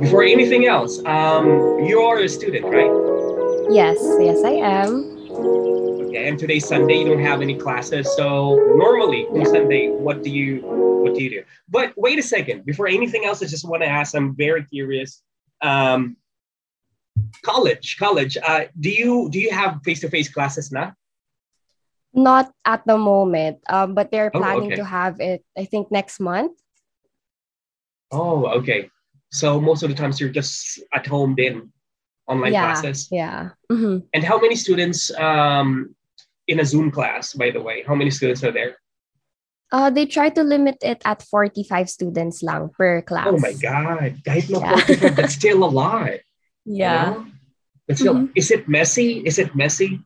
[0.00, 1.46] before anything else, um,
[1.84, 2.90] you are a student, right?
[3.70, 5.16] Yes, yes, I am.
[6.06, 6.98] Okay, and today's Sunday.
[7.00, 10.60] You don't have any classes, so normally on Sunday, what do you
[11.02, 11.42] what do you do?
[11.68, 12.64] But wait a second.
[12.64, 14.14] Before anything else, I just want to ask.
[14.14, 15.22] I'm very curious.
[15.62, 16.16] Um,
[17.42, 18.36] college, college.
[18.36, 20.94] Uh, do you do you have face to face classes now?
[22.14, 24.76] Not at the moment, um, but they're Oh, planning okay.
[24.76, 25.44] to have it.
[25.56, 26.52] I think next month.
[28.10, 28.90] Oh, okay.
[29.36, 31.68] So most of the times you're just at home then
[32.24, 33.08] online yeah, classes.
[33.12, 33.52] yeah.
[33.68, 34.08] Mhm.
[34.16, 35.92] And how many students um,
[36.48, 37.84] in a Zoom class, by the way?
[37.84, 38.80] How many students are there?
[39.68, 43.28] Uh, they try to limit it at 45 students lang per class.
[43.28, 44.24] Oh my God.
[44.24, 44.80] Kahit na Yeah.
[45.04, 46.16] 45, that's still a lot.
[46.64, 47.14] you Yeah.
[47.14, 47.26] know?
[47.86, 48.32] But still, Mhm.
[48.34, 49.22] is it messy?
[49.22, 50.00] Is it messy?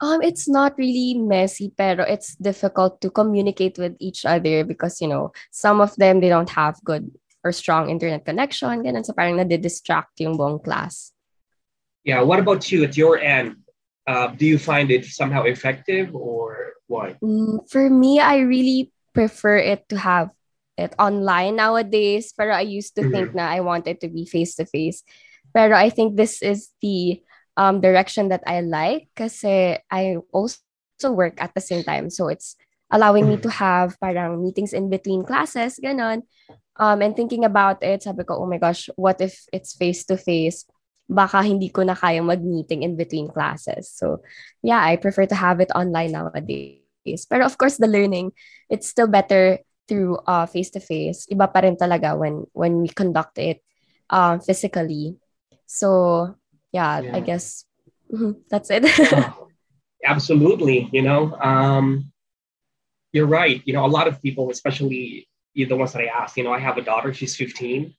[0.00, 5.06] Um, it's not really messy, pero it's difficult to communicate with each other because, you
[5.06, 7.12] know, some of them, they don't have good
[7.44, 9.04] or strong internet connection, ganun.
[9.04, 11.12] So parang nadidistract yung buong class.
[12.04, 12.22] Yeah.
[12.22, 13.56] What about you at your end?
[14.06, 17.20] Uh, do you find it somehow effective or what?
[17.20, 20.30] Mm, for me, I really prefer it to have
[20.76, 22.32] it online nowadays.
[22.32, 25.04] Pero I used to think na I wanted to be face to face.
[25.52, 27.20] Pero I think this is the
[27.56, 30.58] um, direction that I like kasi I also
[31.12, 32.08] work at the same time.
[32.08, 32.56] So it's
[32.90, 36.26] allowing me to have parang meetings in between classes, ganon.
[36.76, 40.16] Um, and thinking about it, sabi ko, oh my gosh, what if it's face to
[40.16, 40.64] face?
[41.10, 43.90] Baka hindi ko na kaya mag-meeting in between classes.
[43.90, 44.22] So
[44.62, 46.86] yeah, I prefer to have it online nowadays.
[47.28, 48.32] Pero of course, the learning,
[48.70, 51.26] it's still better through uh, face-to-face.
[51.28, 53.60] Iba pa rin talaga when, when we conduct it
[54.08, 55.18] uh, physically.
[55.66, 56.34] So,
[56.72, 57.20] yeah, I Yeah.
[57.20, 57.66] guess
[58.12, 58.86] mhm, that's it.
[60.04, 60.88] Absolutely.
[60.92, 62.12] You know, um,
[63.12, 63.60] you're right.
[63.66, 66.58] You know, a lot of people, especially the ones that I asked, you know, I
[66.58, 67.94] have a daughter, she's 15.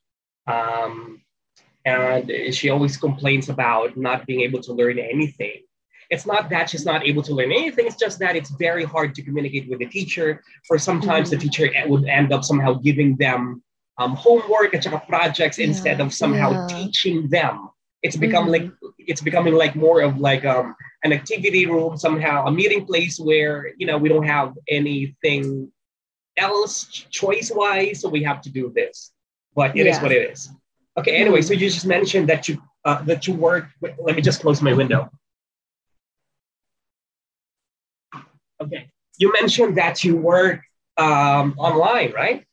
[0.46, 1.22] Um,
[1.84, 5.62] and she always complains about not being able to learn anything.
[6.10, 9.14] It's not that she's not able to learn anything, it's just that it's very hard
[9.14, 10.42] to communicate with the teacher.
[10.66, 13.62] For sometimes the teacher would end up somehow giving them
[13.98, 16.66] um, homework and projects instead of somehow yeah.
[16.68, 17.70] teaching them.
[18.02, 18.50] It's become Mhm.
[18.50, 20.74] like it's becoming like more of like um,
[21.04, 25.70] an activity room somehow, a meeting place where you know we don't have anything
[26.36, 29.12] else choice wise, so we have to do this.
[29.54, 30.02] But it is Yeah.
[30.02, 30.50] what it is.
[30.98, 31.16] Okay.
[31.16, 33.66] Anyway, so you just mentioned that you uh, that you work.
[33.80, 35.08] wait, let me just close my window.
[38.60, 38.90] Okay.
[39.18, 40.60] You mentioned that you work
[40.96, 42.44] um, online, right?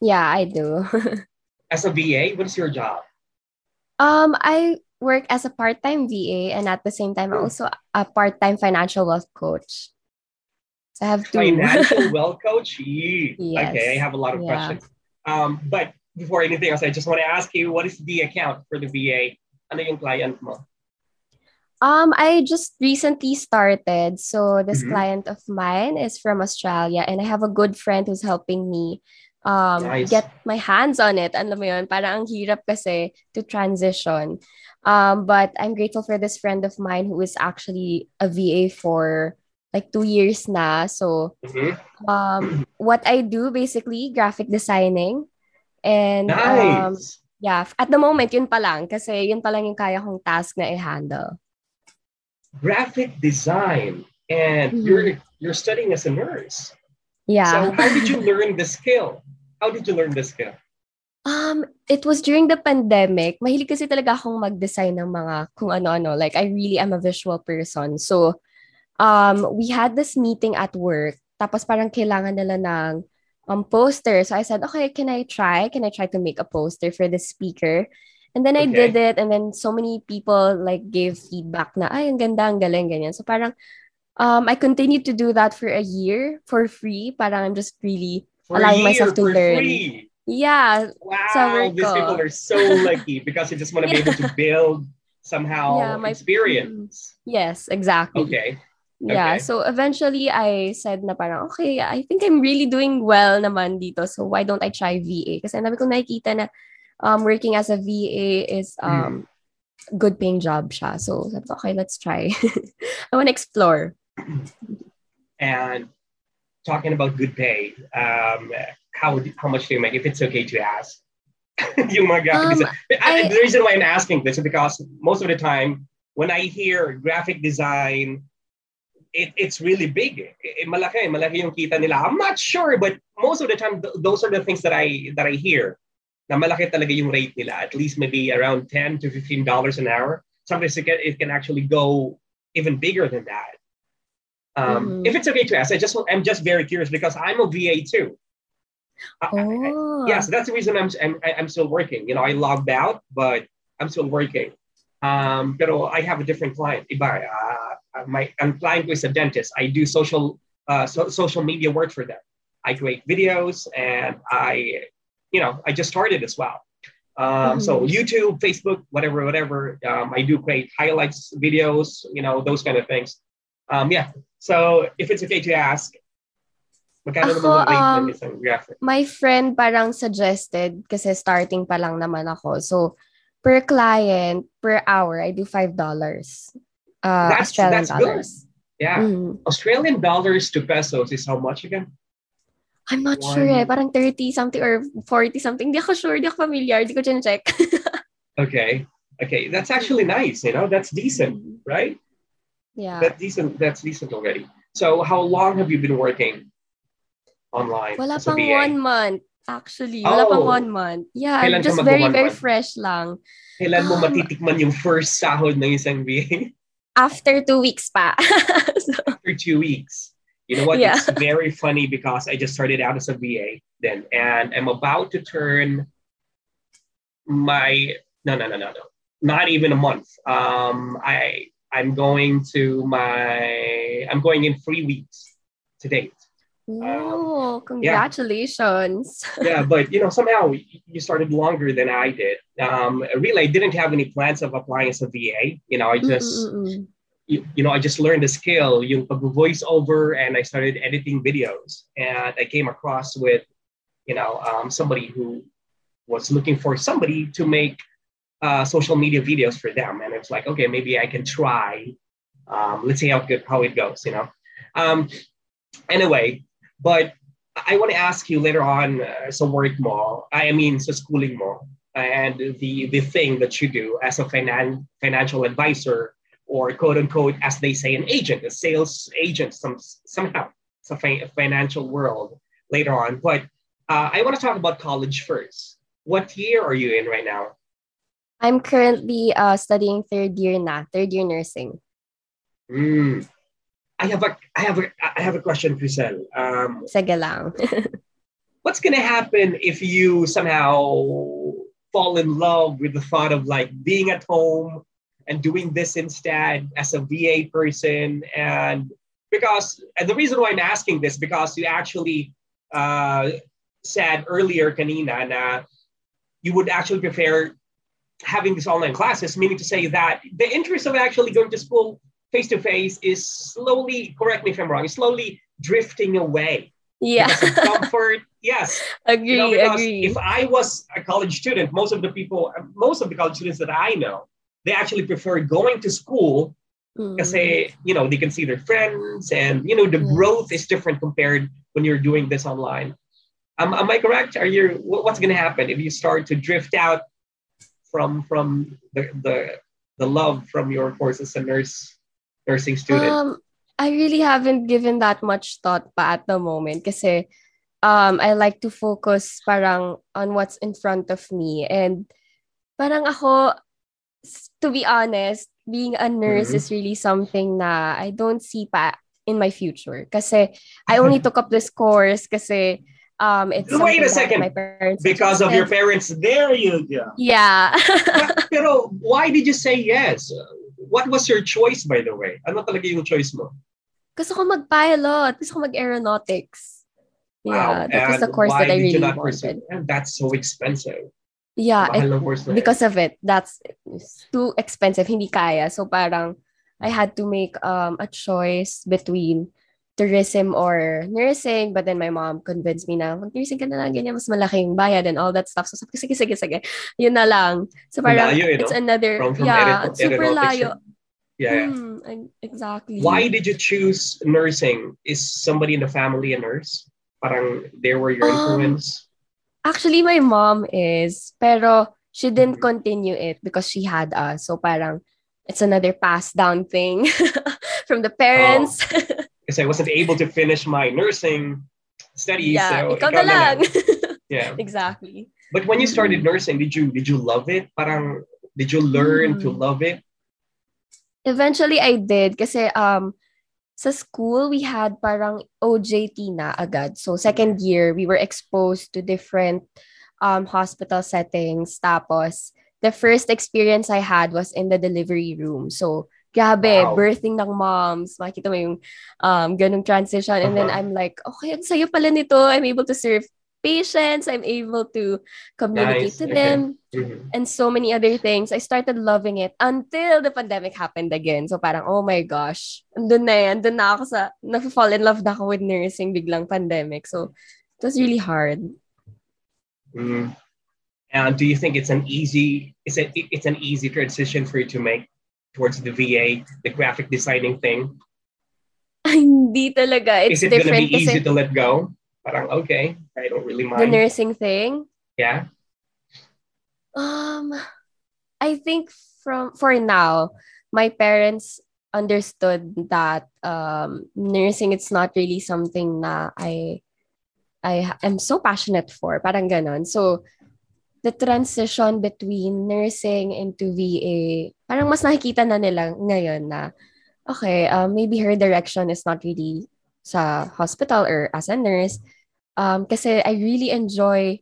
[0.00, 0.86] yeah, I do.
[1.70, 3.02] As a VA, what is your job?
[3.98, 7.42] um, I work as a part-time VA and at the same time Hmm.
[7.44, 9.90] also a part-time financial wealth coach.
[11.00, 11.38] I have two.
[11.38, 12.78] Financial wealth coach.
[12.80, 13.38] Yes.
[13.38, 14.48] Okay, I have a lot of Yeah.
[14.54, 14.82] questions.
[15.26, 18.64] Um, but before anything else, I just want to ask you, what is the account
[18.68, 19.36] for the VA?
[19.70, 20.58] Ano yung client mo?
[21.78, 24.18] Um, I just recently started.
[24.18, 24.90] So this Mhm.
[24.90, 28.98] client of mine is from Australia and I have a good friend who's helping me
[29.46, 30.10] um Nice.
[30.10, 31.30] get my hands on it.
[31.38, 34.42] Alam mo yun, parang ang hirap kasi to transition.
[34.82, 39.38] Um, but I'm grateful for this friend of mine who is actually a VA for
[39.72, 40.86] like two years na.
[40.88, 41.76] So Mhm.
[42.06, 42.44] um
[42.78, 45.26] what I do basically graphic designing
[45.82, 47.20] and um Nice.
[47.42, 50.56] yeah, at the moment yun pa lang kasi yun pa lang yung kaya kong task
[50.58, 51.38] na i-handle.
[52.58, 54.82] Graphic design, and Mhm.
[54.82, 55.08] you're
[55.38, 56.72] you're studying as a nurse.
[57.28, 57.52] Yeah.
[57.52, 59.22] So how did you learn the skill?
[59.60, 60.56] How did you learn the skill?
[61.28, 63.36] Um, it was during the pandemic.
[63.44, 66.16] Mahilig kasi talaga akong mag-design ng mga kung ano-ano.
[66.16, 68.00] Like, I really am a visual person.
[68.00, 68.40] So,
[68.98, 71.16] um, we had this meeting at work.
[71.40, 72.92] Tapos parang kailangan nila ng
[73.48, 74.22] um, poster.
[74.24, 75.68] So I said, okay, can I try?
[75.68, 77.86] Can I try to make a poster for the speaker?
[78.34, 78.74] And then I Okay.
[78.74, 79.18] did it.
[79.18, 83.14] And then so many people like gave feedback na, ay, ang ganda, ang galing, ganyan.
[83.14, 83.54] So parang,
[84.18, 87.14] um, I continued to do that for a year for free.
[87.18, 89.64] Parang I'm just really For allowing myself to for learn.
[89.64, 90.10] free.
[90.28, 94.28] Yeah, Wow, these people are so lucky because you just want to be able to
[94.36, 94.84] build
[95.24, 97.16] somehow Yeah, my- experience.
[97.24, 98.28] Yes, exactly.
[98.28, 98.58] Okay.
[99.00, 99.38] Yeah, okay.
[99.38, 104.08] so eventually I said na parang, okay, I think I'm really doing well naman dito.
[104.08, 105.38] So why don't I try VA?
[105.38, 106.46] Kasi dami kong nakikita na
[106.98, 109.28] um, working as a VA is um,
[109.96, 110.98] good paying job siya.
[110.98, 112.26] So sabi ko, okay, let's try.
[113.12, 113.94] I want to explore.
[115.38, 115.88] And
[116.66, 118.50] talking about good pay, um,
[118.98, 119.94] how how much do you make?
[119.94, 120.98] If it's okay to ask.
[121.90, 122.74] yung mga graphic Um, design.
[123.02, 126.30] I- I- the reason why I'm asking this is because most of the time when
[126.30, 128.22] I hear graphic design,
[129.12, 130.20] it, it's really big.
[130.44, 131.96] Eh, malaki, malaki yung kita nila.
[131.96, 135.10] I'm not sure, but most of the time th- those are the things that I
[135.16, 135.78] that I hear.
[136.28, 137.56] na malaki talaga yung rate nila.
[137.64, 140.20] At least maybe around 10 to 15 dollars an hour.
[140.44, 142.20] Sometimes it can, it can actually go
[142.52, 143.56] even bigger than that.
[144.52, 145.06] Um, Mhm.
[145.08, 147.80] If it's okay to ask, I just I'm just very curious because I'm a VA
[147.80, 148.20] too.
[149.24, 150.04] I- I- Oh.
[150.04, 152.04] yes, that's the reason I'm, I'm I'm still working.
[152.04, 153.48] You know, I logged out, but
[153.80, 154.52] I'm still working.
[155.00, 156.84] Um, pero I have a different client.
[156.92, 157.67] Iba, uh,
[158.06, 159.52] my ang client ko is a dentist.
[159.56, 162.20] I do social uh, so, social media work for them.
[162.64, 164.84] I create videos and I,
[165.32, 166.60] you know, I just started as well.
[167.16, 167.88] Um, So Mhm.
[167.88, 169.80] YouTube, Facebook, whatever, whatever.
[169.82, 173.18] Um, I do create highlights videos, you know, those kind of things.
[173.72, 174.12] Um, yeah.
[174.38, 175.96] So if it's okay to ask,
[177.08, 178.76] magkano Ako, naman ang rate um, isang graphic?
[178.84, 182.60] my friend parang suggested kasi starting pa lang naman ako.
[182.60, 182.76] So,
[183.40, 185.72] per client, per hour, I do $5.
[187.02, 188.04] Uh, That's- Australian that's good.
[188.06, 188.30] dollars.
[188.78, 188.98] Yeah.
[189.02, 189.38] Mm.
[189.46, 191.90] Australian dollars to pesos is how much again?
[192.90, 193.64] I'm not One- sure eh.
[193.66, 195.70] Parang 30 something or 40 something.
[195.72, 196.16] Di ako sure.
[196.18, 196.82] Di ako familiar.
[196.84, 197.42] Di ko check.
[198.38, 198.86] Okay.
[199.18, 199.50] Okay.
[199.50, 200.46] That's actually nice.
[200.46, 201.98] You know, that's decent, right?
[202.78, 203.02] yeah.
[203.02, 203.58] That's decent.
[203.58, 204.46] That's decent already.
[204.78, 206.54] So how long have you been working
[207.50, 207.98] online?
[207.98, 209.22] Wala pang one month.
[209.50, 210.54] Actually, wala pang Oh.
[210.54, 211.10] one month.
[211.18, 212.38] Yeah, Kailan ka just very, very month?
[212.38, 213.18] fresh lang.
[213.58, 216.54] Kailan mo Um, matitikman yung first sahod ng isang VA?
[216.98, 218.18] After two weeks pa.
[218.78, 220.12] so, After two weeks.
[220.48, 220.80] You know what?
[220.80, 220.96] Yeah.
[220.96, 225.12] It's very funny because I just started out as a VA then, and I'm about
[225.12, 225.86] to turn
[227.26, 228.82] my no no no no no
[229.22, 230.08] not even a month.
[230.26, 235.36] Um, I I'm going to my I'm going in three weeks
[235.80, 236.14] to date.
[236.68, 239.24] Oh, congratulations.
[239.42, 240.52] yeah, but you know, somehow
[240.86, 242.38] you started longer than I did.
[242.60, 245.58] Um, really, I didn't have any plans of applying as a VA.
[245.68, 246.52] You know, I just,
[247.26, 251.22] you, you know, I just learned the skill, yung pag-voice over, and I started editing
[251.22, 251.84] videos.
[251.96, 253.44] And I came across with,
[254.06, 255.44] you know, um, somebody who
[256.06, 257.78] was looking for somebody to make
[258.42, 260.00] uh, social media videos for them.
[260.02, 261.94] And it's like, okay, maybe I can try.
[262.46, 264.04] Um, let's see how good how it goes.
[264.04, 264.28] You know.
[264.74, 265.08] Um,
[265.90, 266.44] anyway,
[266.80, 267.12] but
[267.66, 271.36] I want to ask you later on uh, sa work mo, I mean sa schooling
[271.36, 276.14] mo, and the the thing that you do as a finan- financial advisor
[276.46, 279.76] or quote unquote, as they say, an agent, a sales agent, some
[280.06, 280.48] somehow,
[280.80, 282.38] it's a fi- financial world
[282.70, 283.20] later on.
[283.20, 283.42] But
[283.88, 285.78] uh, I want to talk about college first.
[286.04, 287.56] What year are you in right now?
[288.40, 291.80] I'm currently uh, studying third year na, third year nursing.
[292.70, 293.20] Hmm.
[293.98, 296.22] I have a I have a I have a question, Chriselle.
[296.36, 297.52] Um, Sige lang.
[298.62, 301.52] what's gonna happen if you somehow
[301.92, 304.82] fall in love with the thought of like being at home
[305.26, 308.22] and doing this instead as a VA person?
[308.36, 308.92] And
[309.30, 312.32] because and the reason why I'm asking this because you actually
[312.72, 313.30] uh,
[313.84, 315.62] said earlier, kanina, na
[316.42, 317.52] you would actually prefer
[318.22, 322.00] having these online classes, meaning to say that the interest of actually going to school
[322.32, 327.28] face to face is slowly, correct me if I'm wrong, is slowly drifting away yeah.
[327.28, 328.20] comfort.
[328.42, 330.04] Yes, agree, you know, because agree.
[330.06, 333.58] if I was a college student, most of the people, most of the college students
[333.58, 334.26] that I know,
[334.64, 336.54] they actually prefer going to school
[336.98, 337.14] Mm.
[337.14, 340.10] kasi you know they can see their friends and you know the Yes.
[340.10, 342.96] growth is different compared when you're doing this online.
[343.58, 344.34] Um, am I correct?
[344.34, 347.02] Are you what's going to happen if you start to drift out
[347.86, 349.62] from from the the
[350.02, 351.94] the love from your course as a nurse
[352.48, 353.12] nursing student?
[353.12, 353.36] Um,
[353.78, 357.28] I really haven't given that much thought pa at the moment kasi
[357.84, 362.08] um, I like to focus parang on what's in front of me and
[362.80, 363.52] parang ako,
[364.64, 366.58] to be honest, being a nurse Mhm.
[366.58, 368.96] is really something na I don't see pa
[369.28, 370.56] in my future kasi
[370.88, 372.82] I only took up this course kasi
[373.20, 374.40] um, it's Wait a second.
[374.40, 377.12] my parents because of your parents, there you go.
[377.20, 377.76] Yeah.
[378.08, 380.32] But- Pero why did you say yes?
[380.88, 382.40] What was your choice, by the way?
[382.48, 383.52] Ano talaga yung choice mo?
[384.16, 385.38] Gusto ko mag-pilot.
[385.38, 386.82] Gusto ko mag-aeronautics.
[387.44, 389.46] Yeah, that was the course that I really not pursue?
[389.54, 389.62] wanted.
[389.70, 391.08] And that's so expensive.
[391.56, 393.58] Yeah, it- because of it, that's
[394.32, 395.06] too expensive.
[395.06, 395.70] Hindi kaya.
[395.70, 396.36] So parang
[396.80, 399.50] I had to make um a choice between
[399.98, 401.74] tourism or nursing.
[401.74, 405.10] But then my mom convinced me na mag-nursing ka na lang, ganyan, mas malaking bayad
[405.10, 405.66] and all that stuff.
[405.66, 406.58] So sabi ko, sige, sige, sige.
[406.96, 407.66] Yun na lang.
[407.90, 410.68] So parang Layo, eh, it's another, From, from yeah, aeronaut- super layo.
[411.38, 411.70] Yeah.
[411.70, 412.98] Mm, exactly.
[413.02, 414.94] Why did you choose nursing?
[415.06, 416.86] Is somebody in the family a nurse?
[417.22, 419.06] Parang they were your Um, influence?
[419.62, 422.66] Actually, my mom is, pero she didn't Mhm.
[422.74, 424.46] continue it because she had us.
[424.50, 425.02] So parang
[425.46, 427.06] it's another passed down thing
[427.86, 428.82] from the parents.
[429.48, 431.64] Because I wasn't able to finish my nursing
[432.12, 432.60] studies.
[432.60, 433.56] yeah, so ikaw na lang.
[434.28, 434.60] Yeah.
[434.60, 435.32] exactly.
[435.56, 436.28] But when you started Mm-mm.
[436.28, 437.72] nursing, did you did you love it?
[437.72, 438.28] Parang
[438.60, 439.56] did you learn to Mm.
[439.56, 440.04] love it?
[441.24, 442.36] Eventually, I did.
[442.36, 443.16] Kasi um,
[443.72, 447.00] sa school, we had parang OJT na agad.
[447.00, 449.64] So, second year, we were exposed to different
[450.20, 451.80] um, hospital settings.
[451.80, 452.52] Tapos,
[452.84, 455.72] the first experience I had was in the delivery room.
[455.72, 456.94] So, grabe, Wow.
[456.94, 458.16] birthing ng moms.
[458.20, 458.76] Makita mo yung
[459.20, 460.36] um, ganung transition.
[460.38, 460.78] And then Uh-huh.
[460.78, 462.36] I'm like, okay, ang sayo pala nito.
[462.36, 463.24] I'm able to serve
[463.58, 464.30] patients.
[464.30, 465.18] I'm able to
[465.58, 466.22] communicate Nice.
[466.22, 466.36] to Okay.
[466.38, 466.58] them
[466.94, 467.34] Mhm.
[467.34, 468.54] and so many other things.
[468.54, 471.50] I started loving it until the pandemic happened again.
[471.50, 473.58] So parang, oh my gosh, andun na yan.
[473.58, 477.10] Andun na ako sa, na-fall in love na ako with nursing biglang pandemic.
[477.10, 477.34] So
[477.76, 478.62] it was really hard.
[479.90, 480.36] Mm.
[481.10, 484.68] And do you think it's an easy it's a, it's an easy transition for you
[484.70, 485.08] to make
[485.54, 487.98] towards the VA, the graphic designing thing?
[489.06, 490.26] Hindi talaga.
[490.26, 491.92] It's Is it gonna different be easy kasi to let go?
[492.24, 493.80] Parang okay, I don't really mind.
[493.80, 493.96] the mind.
[493.96, 494.84] nursing thing.
[495.16, 495.48] yeah.
[496.98, 497.54] Um,
[498.40, 498.90] I think
[499.22, 500.34] from for now,
[500.72, 501.60] my parents
[501.94, 506.82] understood that um, nursing it's not really something na I
[507.62, 509.18] I am so passionate for.
[509.20, 509.86] Parang ganon.
[509.86, 510.24] So
[511.08, 516.76] the transition between nursing into VA, parang mas nakikita na nila ngayon na
[517.24, 519.64] okay, uh, maybe her direction is not really
[520.04, 521.96] sa hospital or as a nurse.
[522.60, 524.40] Um, kasi I really enjoy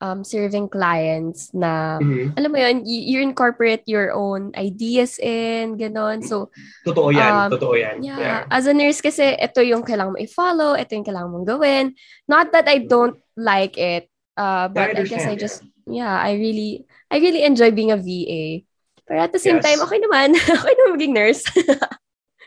[0.00, 2.38] um, serving clients na Mhm.
[2.38, 6.22] alam mo yun, you, you incorporate your own ideas in, ganon.
[6.22, 6.50] So,
[6.86, 8.02] Totoo yan, Um, totoo yan.
[8.02, 11.84] yeah, as a nurse kasi, ito yung kailangan mo i-follow, ito yung kailangan mong gawin.
[12.30, 14.06] Not that I don't like it,
[14.38, 18.64] uh, but I, guess I just, yeah, I really, I really enjoy being a VA.
[19.06, 19.64] But at the same Yes.
[19.64, 20.36] time, okay naman.
[20.60, 21.42] okay naman maging nurse.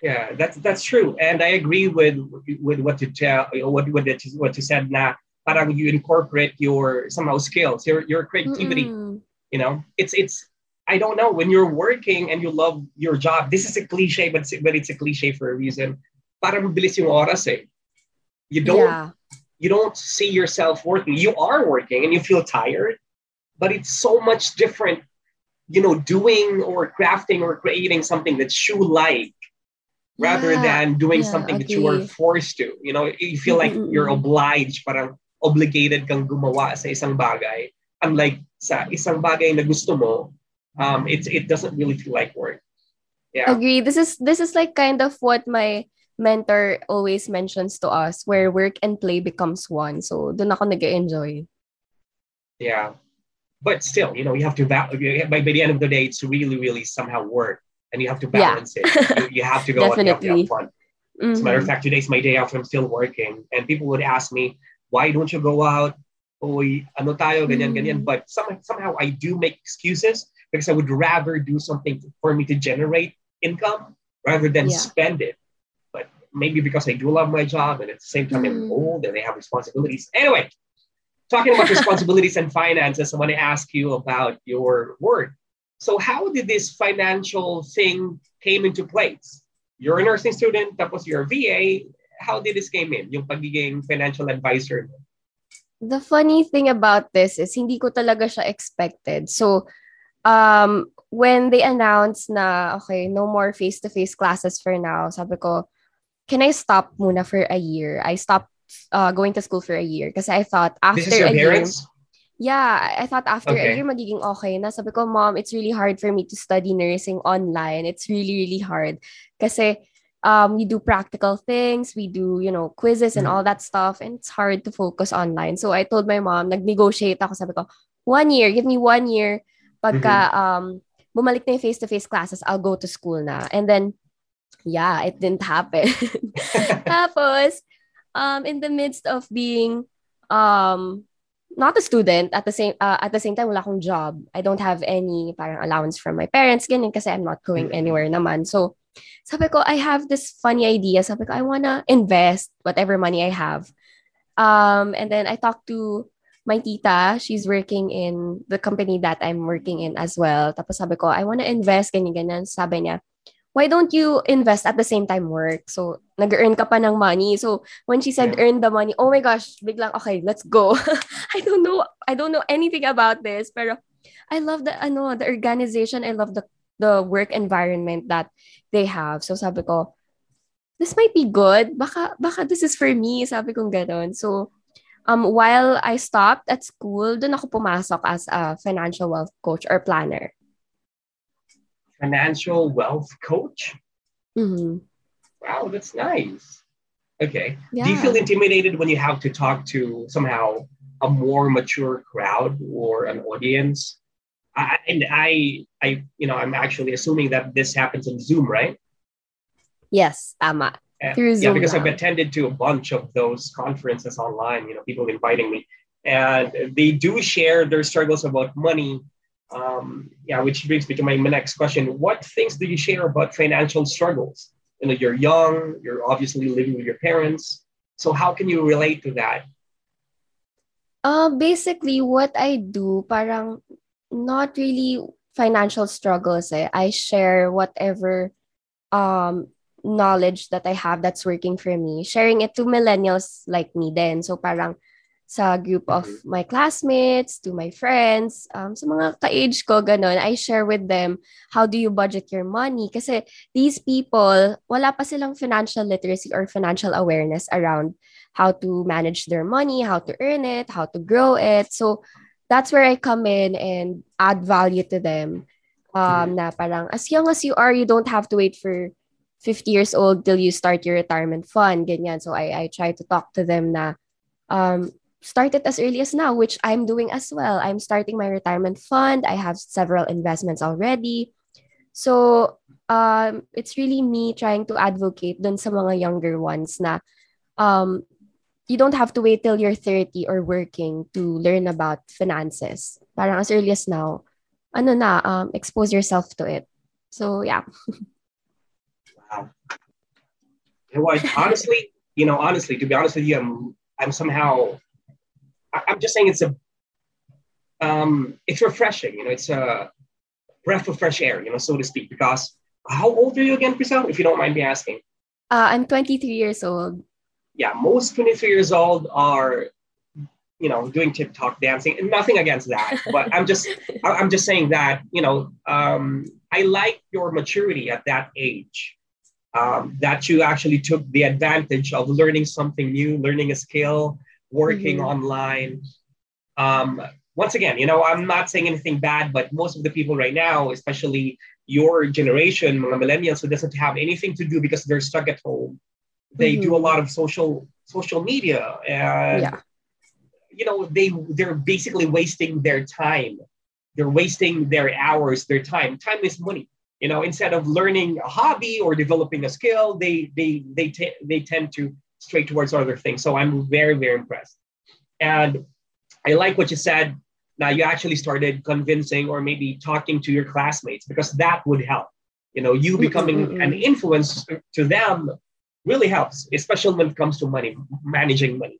[0.02, 2.18] Yeah, that's that's true, and I agree with
[2.58, 4.90] with what you tell what what you, what you said.
[4.90, 5.14] Na
[5.46, 8.90] parang you incorporate your somehow skills, your your creativity.
[8.90, 9.22] Mm-mm.
[9.54, 10.50] You know, it's it's.
[10.90, 13.54] I don't know when you're working and you love your job.
[13.54, 16.02] This is a cliche, but it's, but it's a cliche for a reason.
[16.42, 17.70] Parang bilis yung oras eh.
[18.50, 19.10] You don't Yeah.
[19.62, 21.14] you don't see yourself working.
[21.14, 22.98] You are working and you feel tired,
[23.62, 25.06] but it's so much different,
[25.70, 29.38] you know, doing or crafting or creating something that you like
[30.18, 30.66] rather Yeah.
[30.66, 32.74] than doing Yeah, something that you are forced to.
[32.82, 33.94] You know, you feel like Mm-mm-mm.
[33.94, 35.16] you're obliged, parang
[35.46, 37.70] obligated kang gumawa sa isang bagay.
[38.02, 40.34] Unlike sa isang bagay na gusto mo,
[40.82, 42.66] um, it's it doesn't really feel like work.
[43.32, 43.54] Yeah.
[43.54, 43.80] Agree.
[43.86, 45.86] This is this is like kind of what my
[46.20, 50.02] mentor always mentions to us, where work and play becomes one.
[50.02, 51.46] So doon ako nag-enjoy.
[52.62, 52.94] Yeah.
[53.62, 54.90] But still, you know, you have to val-
[55.30, 57.62] by, by the end of the day, it's really, really somehow work,
[57.94, 58.56] and you have to Yeah.
[58.56, 58.86] balance it.
[59.18, 60.70] You, you have to go out, you have to have fun.
[61.22, 61.68] As a matter of Mhm.
[61.68, 62.54] fact, today's my day off.
[62.56, 64.58] I'm still working, and people would ask me,
[64.90, 65.94] "Why don't you go out?
[66.42, 68.06] Oy, ano tayo, ganyan, ganyan." Mm.
[68.10, 72.44] But some, somehow I do make excuses because I would rather do something for me
[72.50, 73.14] to generate
[73.46, 73.94] income
[74.26, 74.78] rather than Yeah.
[74.82, 75.38] spend it.
[75.94, 78.72] But maybe because I do love my job, and at the same time I'm Mm.
[78.74, 80.10] old and I have responsibilities.
[80.18, 80.50] Anyway,
[81.32, 85.32] talking about responsibilities and finances, I want to ask you about your work.
[85.80, 89.42] So, how did this financial thing came into place?
[89.80, 91.90] You're a nursing student, tapos you're a VA.
[92.20, 93.10] How did this came in?
[93.10, 94.92] Yung pagiging financial advisor.
[95.82, 99.26] The funny thing about this is hindi ko talaga siya expected.
[99.32, 99.66] So,
[100.22, 105.66] um, when they announced na, okay, no more face-to-face classes for now, sabi ko,
[106.30, 108.06] can I stop muna for a year?
[108.06, 108.51] I stopped
[108.92, 111.34] uh, going to school for a year kasi I thought after This is your a
[111.34, 111.64] year,
[112.42, 113.70] yeah, I thought after Okay.
[113.72, 114.70] a year magiging okay na.
[114.74, 117.86] Sabi ko, mom, it's really hard for me to study nursing online.
[117.86, 118.98] It's really, really hard.
[119.38, 119.78] Kasi
[120.26, 123.32] um, we do practical things, we do, you know, quizzes and Mhm.
[123.34, 125.58] all that stuff, and it's hard to focus online.
[125.58, 127.66] So I told my mom, nag-negotiate ako, sabi ko,
[128.06, 129.42] one year, give me one year.
[129.82, 130.82] Pagka um,
[131.14, 133.50] bumalik na yung face-to-face classes, I'll go to school na.
[133.50, 133.94] And then,
[134.66, 135.90] yeah, it didn't happen.
[136.86, 137.66] Tapos,
[138.16, 139.86] um, in the midst of being
[140.30, 141.06] um,
[141.58, 144.24] not a student at the same uh, at the same time wala akong job.
[144.34, 147.76] I don't have any parang allowance from my parents ganyan kasi I'm not going Mm.
[147.76, 148.48] anywhere naman.
[148.48, 148.80] So
[149.28, 151.04] sabi ko I have this funny idea.
[151.04, 153.68] Sabi ko I wanna invest whatever money I have.
[154.40, 156.08] Um and then I talked to
[156.48, 160.56] my tita, she's working in the company that I'm working in as well.
[160.58, 162.50] Tapos sabi ko, I wanna invest, ganyan, ganyan.
[162.50, 162.98] Sabi niya,
[163.54, 165.68] why don't you invest at the same time work?
[165.70, 167.36] So, nag-earn ka pa ng money.
[167.36, 168.48] So, when she said Yeah.
[168.48, 170.76] earn the money, oh my gosh, biglang, okay, let's go.
[171.36, 173.78] I don't know, I don't know anything about this, pero
[174.32, 176.08] I love the, ano, the organization.
[176.08, 176.48] I love the,
[176.80, 178.32] the work environment that
[178.72, 179.24] they have.
[179.24, 179.96] So, sabi ko,
[180.80, 181.78] this might be good.
[181.78, 183.28] Baka, baka this is for me.
[183.28, 184.16] Sabi kong ganon.
[184.16, 184.50] So,
[185.06, 189.84] um, while I stopped at school, dun ako pumasok as a financial wealth coach or
[189.84, 190.34] planner.
[192.02, 193.76] Financial wealth coach?
[194.38, 194.78] Mm-hmm.
[195.42, 196.64] Wow, that's nice.
[197.22, 197.58] Okay.
[197.72, 197.86] Yeah.
[197.86, 200.68] Do you feel intimidated when you have to talk to somehow
[201.02, 204.00] a more mature crowd or an audience?
[204.56, 208.78] I, and I, I, you know, I'm actually assuming that this happens in Zoom, right?
[209.92, 210.74] Yes, tama.
[211.16, 211.82] Through Zoom yeah, because lang.
[211.82, 214.68] I've attended to a bunch of those conferences online.
[214.68, 215.68] You know, people inviting me,
[216.06, 219.02] and they do share their struggles about money.
[219.52, 223.36] Um, yeah, which brings me to my next question: What things do you share about
[223.36, 224.52] financial struggles?
[224.80, 225.76] You know, you're young.
[225.84, 227.64] You're obviously living with your parents.
[227.98, 229.46] So how can you relate to that?
[231.04, 233.62] Uh, basically, what I do, parang
[234.10, 235.02] not really
[235.36, 236.52] financial struggles.
[236.52, 236.70] Eh.
[236.74, 238.32] I share whatever
[238.92, 239.48] um
[239.84, 244.22] knowledge that I have that's working for me, sharing it to millennials like me then.
[244.22, 244.76] So parang
[245.32, 250.36] sa group of my classmates, to my friends, um, sa mga ka-age ko, ganun, I
[250.36, 251.24] share with them
[251.56, 252.92] how do you budget your money.
[252.92, 253.24] Kasi
[253.56, 257.96] these people, wala pa silang financial literacy or financial awareness around
[258.36, 261.72] how to manage their money, how to earn it, how to grow it.
[261.72, 262.04] So
[262.52, 265.48] that's where I come in and add value to them.
[265.96, 268.92] Um, na parang, as young as you are, you don't have to wait for
[269.48, 272.20] 50 years old till you start your retirement fund, ganyan.
[272.20, 273.96] So I, I try to talk to them na
[274.52, 277.60] um, start it as early as now, which I'm doing as well.
[277.62, 279.26] I'm starting my retirement fund.
[279.26, 281.34] I have several investments already.
[281.94, 282.58] So
[282.90, 287.00] um, it's really me trying to advocate dun sa mga younger ones na
[287.58, 288.04] um,
[288.68, 292.98] you don't have to wait till you're 30 or working to learn about finances.
[293.16, 294.24] Parang as early as now,
[294.74, 296.68] ano na, um, expose yourself to it.
[297.12, 297.62] So yeah.
[299.32, 299.50] wow.
[300.94, 301.24] Know what?
[301.38, 304.80] Honestly, you know, honestly, to be honest with you, I'm I'm somehow
[305.74, 306.56] I'm just saying it's a
[307.80, 309.92] um it's refreshing, you know, it's a
[310.66, 312.10] breath of fresh air, you know, so to speak.
[312.10, 312.56] Because
[312.88, 315.00] how old are you again, Priscilla, if you don't mind me asking?
[315.50, 317.04] Uh, I'm 23 years old.
[317.56, 319.68] Yeah, most 23 years old are
[320.62, 323.68] you know doing TikTok dancing and nothing against that but i'm just
[324.04, 328.96] i'm just saying that you know um, i like your maturity at that age
[329.58, 334.20] um, that you actually took the advantage of learning something new learning a skill
[334.52, 335.06] working Mhm.
[335.12, 335.82] online
[336.58, 337.02] um,
[337.36, 340.34] once again you know i'm not saying anything bad but most of the people right
[340.34, 341.38] now especially
[341.68, 345.80] your generation mga millennials who doesn't have anything to do because they're stuck at home
[346.36, 346.84] they do a Mhm.
[346.88, 349.60] lot of social social media and Yeah.
[350.50, 353.40] you know they they're basically wasting their time
[353.96, 356.68] they're wasting their hours their time time is money
[357.00, 361.16] you know instead of learning a hobby or developing a skill they they they, t-
[361.24, 363.22] they tend to stray towards other things.
[363.22, 364.58] So i'm very very impressed.
[365.20, 365.66] And
[366.26, 367.16] i like what you said
[367.58, 372.08] now you actually started convincing or maybe talking to your classmates because that would help.
[372.54, 375.30] You know you becoming an influence to them
[375.86, 378.80] really helps especially when it comes to money managing money.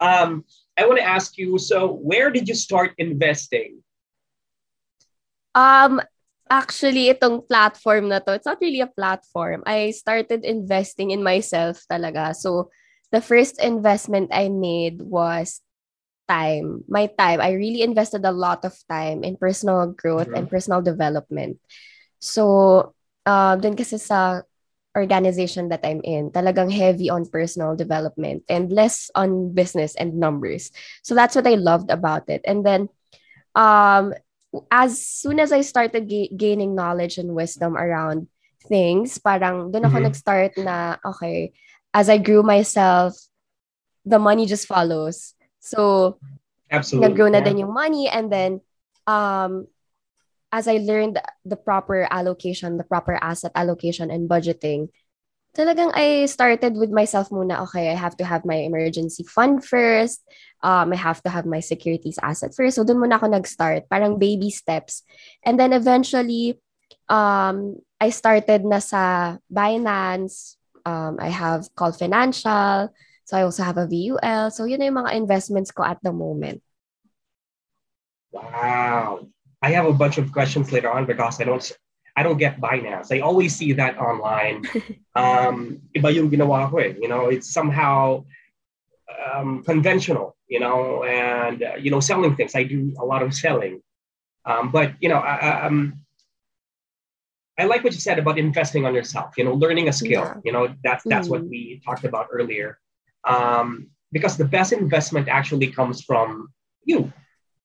[0.00, 0.44] Um,
[0.78, 1.78] I want to ask you so,
[2.10, 3.82] where did you start investing?
[5.54, 6.00] Um,
[6.50, 9.62] actually, itong platform na to, it's not really a platform.
[9.66, 12.34] I started investing in myself talaga.
[12.34, 12.70] So,
[13.12, 15.60] the first investment I made was
[16.28, 16.84] time.
[16.88, 17.40] My time.
[17.40, 21.56] I really invested a lot of time in personal growth and personal development.
[22.20, 22.92] So,
[23.24, 24.44] uh, dun kasi sa
[24.98, 30.74] organization that I'm in, talagang heavy on personal development and less on business and numbers.
[31.06, 32.42] So that's what I loved about it.
[32.44, 32.88] And then
[33.54, 34.12] um
[34.70, 38.28] as soon as I started ga- gaining knowledge and wisdom around
[38.64, 40.04] things, parang doon ako Mhm.
[40.08, 41.52] nag-start na, okay,
[41.92, 43.16] as I grew myself,
[44.08, 45.36] the money just follows.
[45.60, 46.16] So,
[46.72, 47.08] Absolutely.
[47.08, 47.46] nag-grow na yeah.
[47.48, 48.60] din yung money and then
[49.08, 49.68] um
[50.52, 54.88] as I learned the proper allocation, the proper asset allocation and budgeting,
[55.58, 60.22] talagang I started with myself muna, okay, I have to have my emergency fund first.
[60.62, 62.78] Um, I have to have my securities asset first.
[62.78, 63.90] So, doon muna ako nag-start.
[63.90, 65.02] Parang baby steps.
[65.42, 66.62] And then eventually,
[67.10, 70.54] um, I started na sa Binance.
[70.86, 72.94] Um, I have COL Financial.
[73.26, 74.54] So, I also have a VUL.
[74.54, 76.62] So, yun na yung mga investments ko at the moment.
[78.30, 79.26] Wow.
[79.58, 81.66] I have a bunch of questions later on because I don't
[82.18, 83.14] I don't get Binance.
[83.14, 84.66] I always see that online.
[85.18, 86.94] Um, iba yung ginawa ko eh.
[86.94, 88.22] You know, it's somehow
[89.26, 92.54] um, conventional, you know, and, uh, you know, selling things.
[92.54, 93.82] I do a lot of selling.
[94.46, 95.98] Um, but, you know, I, I, um,
[97.58, 100.22] I like what you said about investing on yourself, you know, learning a skill.
[100.22, 100.38] Yeah.
[100.46, 101.50] You know, that's, that's what Mhm.
[101.50, 102.78] we talked about earlier.
[103.26, 106.54] Um, because the best investment actually comes from
[106.86, 107.10] you.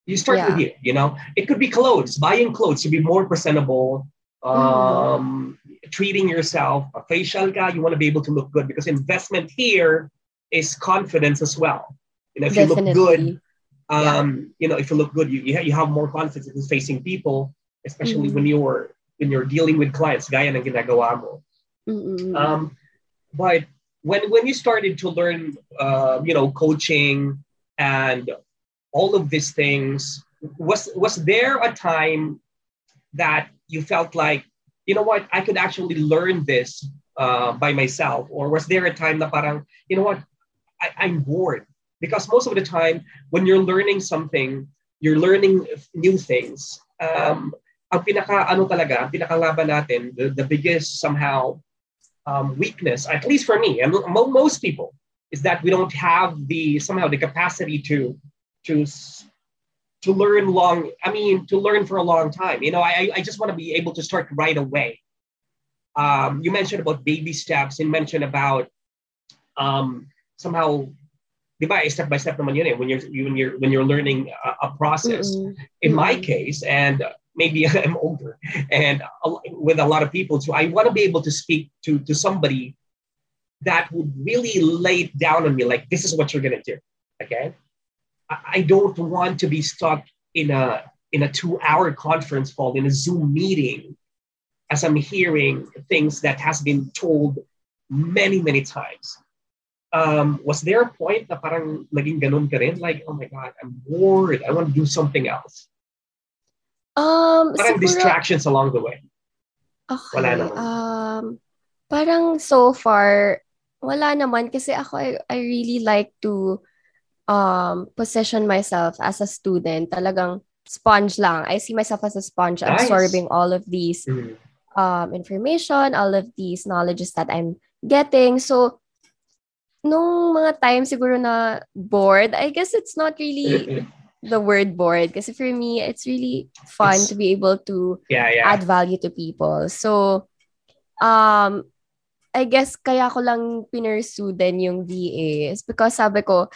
[0.09, 0.47] You start Yeah.
[0.49, 1.15] with you, you know.
[1.37, 4.09] It could be clothes, buying clothes to be more presentable,
[4.43, 5.57] um,
[5.91, 9.51] treating yourself, a facial guy, you want to be able to look good because investment
[9.55, 10.11] here
[10.51, 11.95] is confidence as well.
[12.35, 13.39] You know, if you look good,
[13.89, 14.17] Yeah.
[14.19, 17.53] um, you know, if you look good, you, you, have more confidence in facing people,
[17.85, 18.33] especially Mhm.
[18.33, 21.43] when you're when you're dealing with clients, gaya ng ginagawa mo.
[21.87, 22.33] Mm-mm.
[22.35, 22.75] Um,
[23.33, 23.65] but
[24.01, 27.43] when when you started to learn, uh, you know, coaching
[27.77, 28.29] and
[28.91, 30.25] all of these things,
[30.57, 32.41] was was there a time
[33.13, 34.45] that you felt like,
[34.85, 36.85] you know what, I could actually learn this
[37.17, 40.19] uh, by myself, or was there a time that parang, you know what,
[40.81, 41.65] I, I'm bored
[42.01, 44.67] because most of the time when you're learning something,
[44.99, 46.79] you're learning new things.
[46.99, 47.53] Um,
[47.93, 51.61] ang pinaka ano talaga, pinakalaban natin, the, the biggest somehow
[52.25, 54.93] um, weakness, at least for me, and mo- most people,
[55.31, 58.17] is that we don't have the somehow the capacity to
[58.63, 58.85] to
[60.03, 60.91] to learn long.
[61.03, 62.63] I mean, to learn for a long time.
[62.63, 64.99] You know, I I just want to be able to start right away.
[65.95, 67.79] Um, you mentioned about baby steps.
[67.79, 68.67] You mentioned about
[69.57, 70.87] um, somehow,
[71.61, 74.31] di ba, step by step naman yun eh, when you're when you're when you're learning
[74.43, 75.55] a, a process Mm-mm.
[75.81, 76.23] in my Mm.
[76.23, 77.03] case, and
[77.35, 78.37] maybe I'm older,
[78.71, 79.01] and
[79.49, 82.13] with a lot of people so I want to be able to speak to to
[82.13, 82.75] somebody
[83.61, 86.77] that would really lay it down on me, like this is what you're gonna do.
[87.21, 87.53] Okay,
[88.29, 92.85] I, don't want to be stuck in a in a two hour conference call in
[92.85, 93.95] a Zoom meeting,
[94.69, 97.37] as I'm hearing things that has been told
[97.89, 99.17] many many times.
[99.93, 102.81] Um, was there a point na parang naging ganun ka rin?
[102.81, 104.41] Like, oh my God, I'm bored.
[104.41, 105.69] I want to do something else.
[106.97, 109.01] Um, Parang siguro, distractions along the way.
[109.89, 110.13] okay.
[110.17, 110.57] Wala naman.
[110.57, 111.25] Um,
[111.89, 113.41] parang so far,
[113.81, 116.61] wala naman kasi ako, I, I really like to
[117.27, 119.89] um position myself as a student.
[119.89, 121.43] Talagang sponge lang.
[121.47, 122.87] I see myself as a sponge Nice.
[122.87, 124.35] absorbing all of these Mm.
[124.73, 128.39] um, information, all of these knowledges that I'm getting.
[128.39, 128.79] So,
[129.83, 133.67] nung mga time siguro na bored, I guess it's not really
[134.23, 135.11] the word bored.
[135.11, 138.47] Kasi for me, it's really fun It's- to be able to yeah, yeah.
[138.47, 139.67] add value to people.
[139.67, 140.25] So,
[141.03, 141.67] um,
[142.33, 146.47] I guess kaya ko lang pinursue din yung VA is because sabi ko,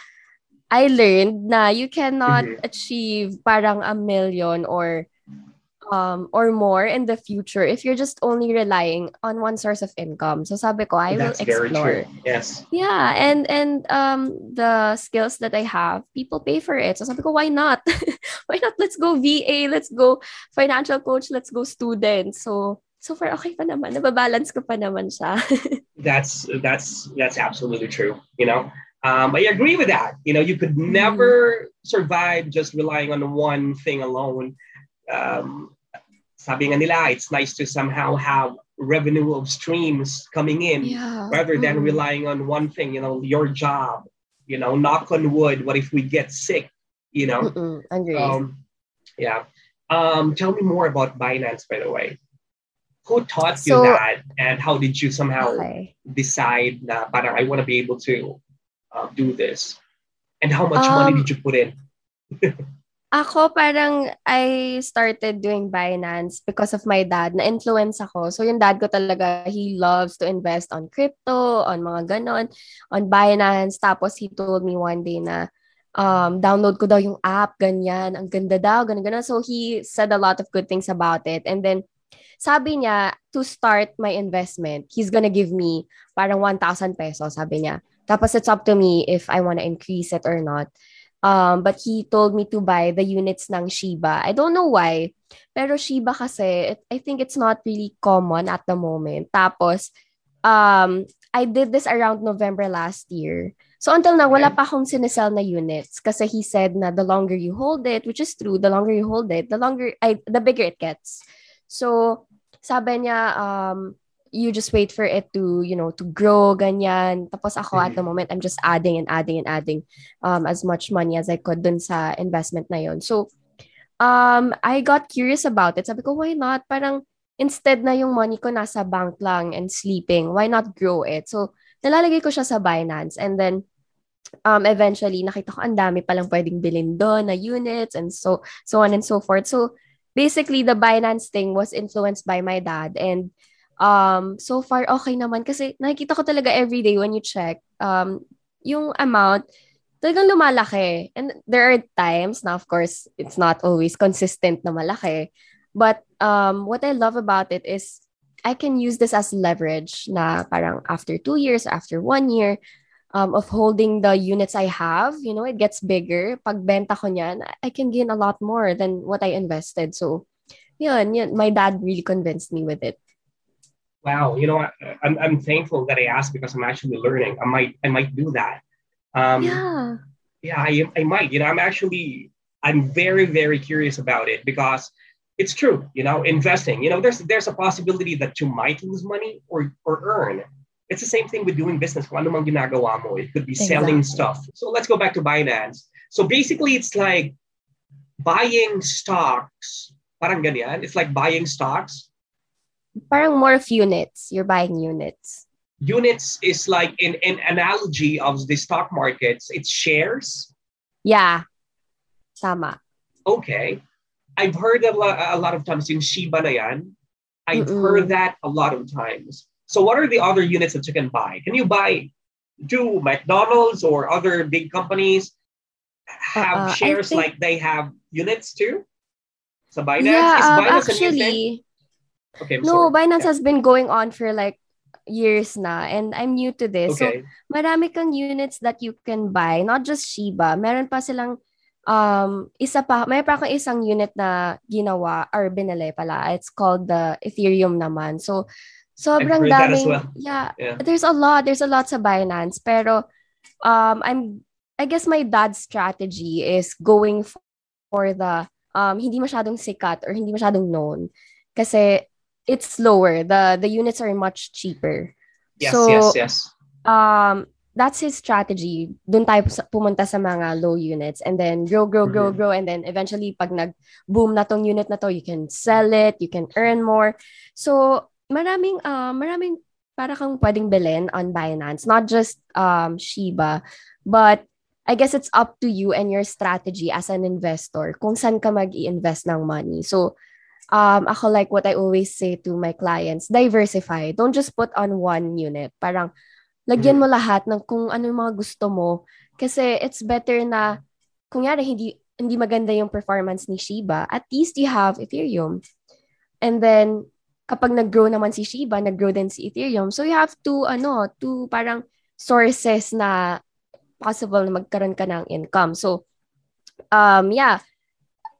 [0.70, 2.60] I learned na you cannot Mhm.
[2.64, 5.08] achieve parang a million or
[5.88, 9.88] um or more in the future if you're just only relying on one source of
[9.96, 10.44] income.
[10.44, 12.04] So sabi ko, I will That's very explore.
[12.28, 12.60] Yes.
[12.68, 17.00] Yeah, and and um the skills that I have, people pay for it.
[17.00, 17.80] So sabi ko, why not?
[18.52, 18.76] why not?
[18.76, 20.20] Let's go VA, let's go
[20.52, 22.36] financial coach, let's go student.
[22.36, 25.40] So so far okay pa naman, nababalance ko pa naman siya.
[25.98, 28.20] That's that's that's absolutely true.
[28.38, 28.70] You know,
[29.02, 30.14] um, I agree with that.
[30.24, 30.92] You know, you could Mm-hmm.
[30.92, 34.56] never survive just relying on one thing alone.
[35.10, 35.74] Um,
[36.36, 41.28] sabi nga nila, it's nice to somehow have revenue of streams coming in yeah.
[41.32, 41.82] rather than Mm.
[41.82, 42.94] relying on one thing.
[42.94, 44.04] You know, your job.
[44.46, 45.64] You know, knock on wood.
[45.66, 46.70] What if we get sick?
[47.12, 47.42] You know.
[47.52, 47.82] Mm-mm.
[48.16, 48.64] Um,
[49.18, 49.44] yeah.
[49.90, 52.18] Um, tell me more about Binance, by the way.
[53.08, 55.96] Who taught you So- that, and how did you somehow okay.
[56.04, 58.40] decide na parang I want to be able to
[58.94, 59.76] uh, do this?
[60.42, 61.74] And how much money Um, did you put in?
[63.08, 67.32] Ako parang I started doing Binance because of my dad.
[67.32, 68.28] Na-influence ako.
[68.28, 72.52] So yung dad ko talaga, he loves to invest on crypto, on mga ganon,
[72.92, 73.80] on Binance.
[73.80, 75.48] Tapos he told me one day na
[75.96, 78.12] um, download ko daw yung app, ganyan.
[78.12, 79.24] Ang ganda daw, ganun, ganun.
[79.24, 81.48] So he said a lot of good things about it.
[81.48, 81.88] And then
[82.36, 87.80] sabi niya, to start my investment, he's gonna give me parang 1,000 pesos, sabi niya.
[88.08, 90.72] Tapos it's up to me if I wanna increase it or not.
[91.22, 94.22] Um, but he told me to buy the units ng Shiba.
[94.22, 95.12] I don't know why.
[95.50, 99.28] Pero Shiba kasi, it, I think it's not really common at the moment.
[99.34, 99.90] Tapos,
[100.46, 103.54] um, I did this around November last year.
[103.78, 105.98] So until now, wala pa akong sinesell na units.
[105.98, 109.06] Kasi he said na the longer you hold it, which is true, the longer you
[109.06, 111.22] hold it, the longer, I, the bigger it gets.
[111.66, 112.26] So,
[112.62, 113.94] sabi niya, um,
[114.32, 117.30] you just wait for it to, you know, to grow, ganyan.
[117.30, 119.82] Tapos ako at the moment, I'm just adding and adding and adding
[120.22, 123.00] um, as much money as I could dun sa investment na yon.
[123.00, 123.28] So,
[124.00, 125.86] um, I got curious about it.
[125.86, 126.64] Sabi ko, why not?
[126.68, 127.02] Parang,
[127.38, 131.28] instead na yung money ko nasa bank lang and sleeping, why not grow it?
[131.28, 133.18] So, nalalagay ko siya sa Binance.
[133.18, 133.62] And then,
[134.44, 138.82] um, eventually, nakita ko ang dami palang pwedeng bilhin doon na units and so, so
[138.82, 139.46] on and so forth.
[139.46, 139.78] So,
[140.18, 142.98] basically, the Binance thing was influenced by my dad.
[142.98, 143.30] And
[143.80, 145.46] um, so far, okay naman.
[145.46, 148.22] Kasi nakikita ko talaga every day when you check, um,
[148.62, 149.46] yung amount,
[150.02, 151.10] talagang lumalaki.
[151.16, 155.30] And there are times na, of course, it's not always consistent na malaki.
[155.74, 158.00] But um, what I love about it is
[158.44, 162.58] I can use this as leverage na parang after two years, after one year
[163.14, 166.38] um, of holding the units I have, you know, it gets bigger.
[166.44, 169.94] Pag benta ko niyan, I can gain a lot more than what I invested.
[169.94, 170.26] So,
[170.78, 172.98] yun, yun, my dad really convinced me with it.
[174.08, 174.70] Wow, you know, I,
[175.04, 177.36] I'm, I'm thankful that I asked because I'm actually learning.
[177.42, 178.56] I might I might do that.
[179.14, 179.96] Um, yeah.
[180.40, 181.28] Yeah, I, I might.
[181.32, 182.30] You know, I'm actually
[182.62, 184.90] I'm very very curious about it because
[185.36, 185.76] it's true.
[185.94, 186.82] You know, investing.
[186.82, 190.36] You know, there's there's a possibility that you might lose money or or earn.
[190.88, 192.08] It's the same thing with doing business.
[192.08, 194.16] Kung ano mang ginagawa mo, it could be selling exactly.
[194.16, 194.38] stuff.
[194.54, 195.84] So let's go back to Binance.
[196.08, 197.36] So basically, it's like
[198.16, 199.92] buying stocks.
[200.16, 200.82] Parang ganyan.
[200.82, 202.07] It's like buying stocks.
[203.10, 204.28] Parang more of units.
[204.30, 205.46] You're buying units.
[205.80, 210.52] Units is like in an analogy of the stock markets it's shares.
[211.04, 211.42] Yeah.
[212.34, 212.80] Sama
[213.28, 213.82] okay.
[214.36, 216.96] I've heard a lot, a lot of times in shiba na yan
[217.46, 217.80] i've Mm-mm.
[217.80, 219.48] heard that a lot of times.
[219.66, 221.40] So what are the other units that you can buy?
[221.44, 222.10] Can you buy
[222.64, 225.32] do mcdonald's or other big companies
[226.06, 227.20] have uh, shares think...
[227.20, 228.84] like they have units too?
[229.70, 231.64] So binance yeah, is um, binance actually
[232.42, 232.94] Okay, no, sorry.
[232.94, 233.30] Binance yeah.
[233.34, 234.60] has been going on for like
[235.08, 237.00] years na and I'm new to this.
[237.00, 237.24] Okay.
[237.24, 240.56] So, marami kang units that you can buy, not just Shiba.
[240.56, 241.40] Meron pa silang
[241.88, 246.36] um isa pa, may pa akong isang unit na ginawa or binili pala.
[246.36, 248.20] It's called the Ethereum naman.
[248.20, 248.46] So,
[248.98, 250.06] sobrang daming well.
[250.14, 253.08] yeah, yeah, there's a lot, there's a lot sa Binance, pero
[253.64, 254.44] um I'm
[254.78, 257.26] I guess my dad's strategy is going
[257.90, 258.46] for the
[258.76, 261.10] um hindi masyadong sikat or hindi masyadong known
[261.56, 262.04] kasi
[262.48, 263.22] it's lower.
[263.22, 265.12] The the units are much cheaper.
[265.60, 266.34] Yes, so, yes, yes.
[266.88, 268.90] Um, that's his strategy.
[269.04, 272.40] Doon tayo pumunta sa mga low units and then grow, grow, grow, mm-hmm.
[272.40, 276.16] grow and then eventually pag nag-boom na tong unit na to, you can sell it,
[276.18, 277.14] you can earn more.
[277.54, 279.62] So, maraming uh, maraming
[279.94, 283.62] para kang pwedeng bilhin on Binance, not just um Shiba,
[284.02, 284.42] but
[284.88, 288.48] I guess it's up to you and your strategy as an investor kung saan ka
[288.48, 289.84] mag-i-invest ng money.
[289.84, 290.16] So,
[290.68, 294.12] um, ako like what I always say to my clients, diversify.
[294.12, 295.72] Don't just put on one unit.
[295.80, 296.12] Parang,
[296.68, 297.14] lagyan mo mm.
[297.16, 299.08] lahat ng kung ano yung mga gusto mo.
[299.40, 300.84] Kasi it's better na,
[301.32, 305.64] kung yari, hindi, hindi maganda yung performance ni Shiba, at least you have Ethereum.
[306.42, 307.08] And then,
[307.48, 309.88] kapag nag-grow naman si Shiba, nag-grow din si Ethereum.
[309.88, 313.40] So, you have to, ano, to parang sources na
[314.02, 315.72] possible na magkaroon ka ng income.
[315.72, 316.04] So,
[316.92, 317.62] um, yeah,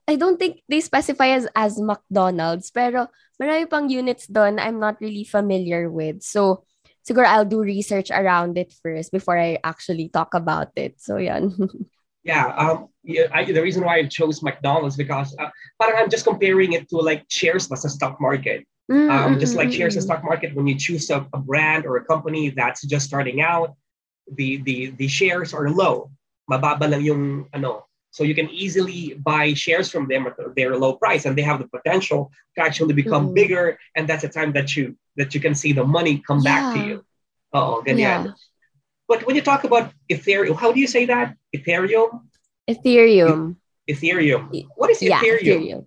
[0.09, 4.97] I don't think they specify as, as McDonald's, pero marami pang units doon I'm not
[5.05, 6.25] really familiar with.
[6.25, 6.65] So,
[7.05, 10.97] siguro I'll do research around it first before I actually talk about it.
[10.97, 11.53] So, yan.
[12.25, 16.25] yeah, um, yeah I, the reason why I chose McDonald's because uh, parang I'm just
[16.25, 18.65] comparing it to like shares as a stock market.
[18.89, 19.13] Mm-hmm.
[19.13, 22.05] Um, just like shares a stock market, when you choose a, a brand or a
[22.09, 23.77] company that's just starting out,
[24.25, 26.09] the the the shares are low.
[26.49, 30.95] Mababa lang yung ano so you can easily buy shares from them at their low
[30.95, 33.35] price, and they have the potential to actually become mm.
[33.35, 33.79] bigger.
[33.95, 36.49] And that's the time that you that you can see the money come yeah.
[36.49, 37.05] back to you.
[37.53, 37.99] Oh, good.
[37.99, 38.33] yeah.
[39.09, 41.35] But when you talk about Ethereum, how do you say that?
[41.55, 42.29] Ethereum.
[42.69, 43.57] Ethereum.
[43.89, 44.67] Ethereum.
[44.77, 45.43] What is Ethereum?
[45.43, 45.87] Yeah, Ethereum.